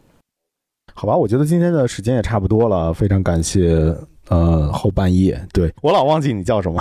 [0.94, 3.94] 好吧，我觉得今天的时间也差不多了，非常感谢。
[4.28, 6.80] 呃，后半夜，对我老忘记你叫什么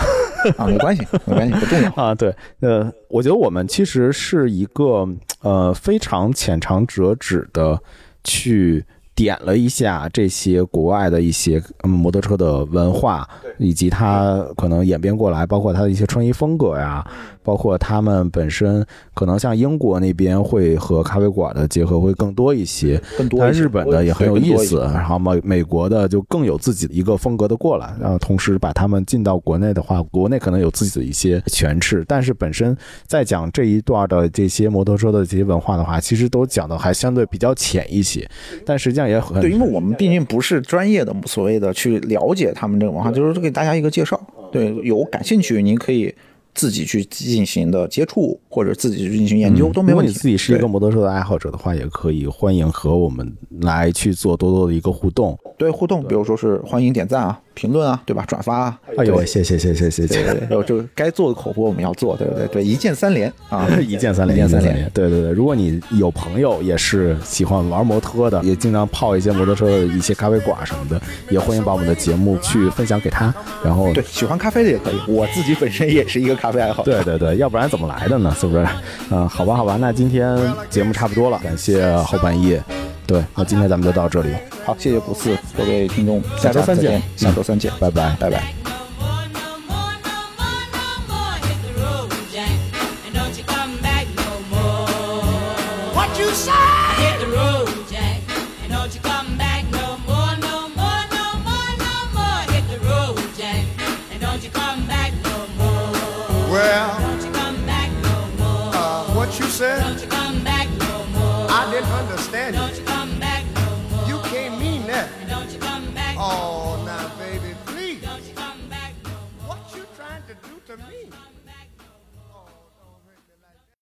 [0.56, 1.90] 啊，没关系，没关系，不重要。
[1.98, 2.14] 啊？
[2.14, 5.08] 对，呃，我觉得我们其实是一个
[5.42, 7.82] 呃非常浅尝辄止的
[8.24, 8.86] 去
[9.20, 17.06] 点了一下这些国外的一些嗯摩托车的文化，以及它可能演变过来，包括它的一些穿衣风格呀，
[17.50, 18.86] 包括他们本身
[19.16, 32.78] 可能像英国那边会和咖啡馆的结合会更多一些，但更多日本的也很有意思，然后美美国的就更有自己的一个风格的过来，然后同时把他们进到国内的话，国内可能有自己的一些诠释，但是本身
[33.08, 38.30] 在讲这一段的这些摩托车的这些文化的话，其实都讲的还相对比较浅一些，
[38.64, 44.22] 但实际上也很对，因为我们毕竟不是专业的所谓的去了解他们这个文化，就是给大家一个介绍。
[44.52, 46.14] 对，有感兴趣，您可以
[46.54, 50.08] 自己去进行的接触，或者自己去进行研究、都没问题。
[50.08, 53.32] 如果你自己是一个摩托车的爱好者的话，也可以欢迎和我们
[53.62, 55.38] 来去做多多的一个互动。
[55.58, 58.24] 对互动，比如说是欢迎点赞啊、评论啊，对吧？
[58.26, 60.14] 转发啊，哎呦，谢谢谢谢谢谢。
[60.16, 64.76] 对对对，然后就该做的口播我们要做，对不对对，一键三连啊， 一键三连，一键三连。
[64.76, 64.90] 连。
[64.94, 73.34] 对对对，如果你有朋友也是喜欢玩摩托的，也经常泡一些摩托车的一些咖啡馆什么的，也欢迎把我们的节目去分享给他。
[73.62, 77.04] 然后，对，喜欢咖啡的也可以，我自己本身也是一个咖啡爱好者。
[77.04, 78.34] 对对对，要不然怎么来的呢？
[78.40, 78.66] 是不是？
[79.12, 80.40] 嗯，好吧好吧，那今天
[80.70, 82.64] 节目差不多了，感谢后半夜。
[83.10, 84.30] 对，那今天咱们就到这里，
[84.64, 88.16] 好，谢谢古四，各位听众，下周三见见，下周三见，拜拜。
[88.20, 88.79] 拜拜。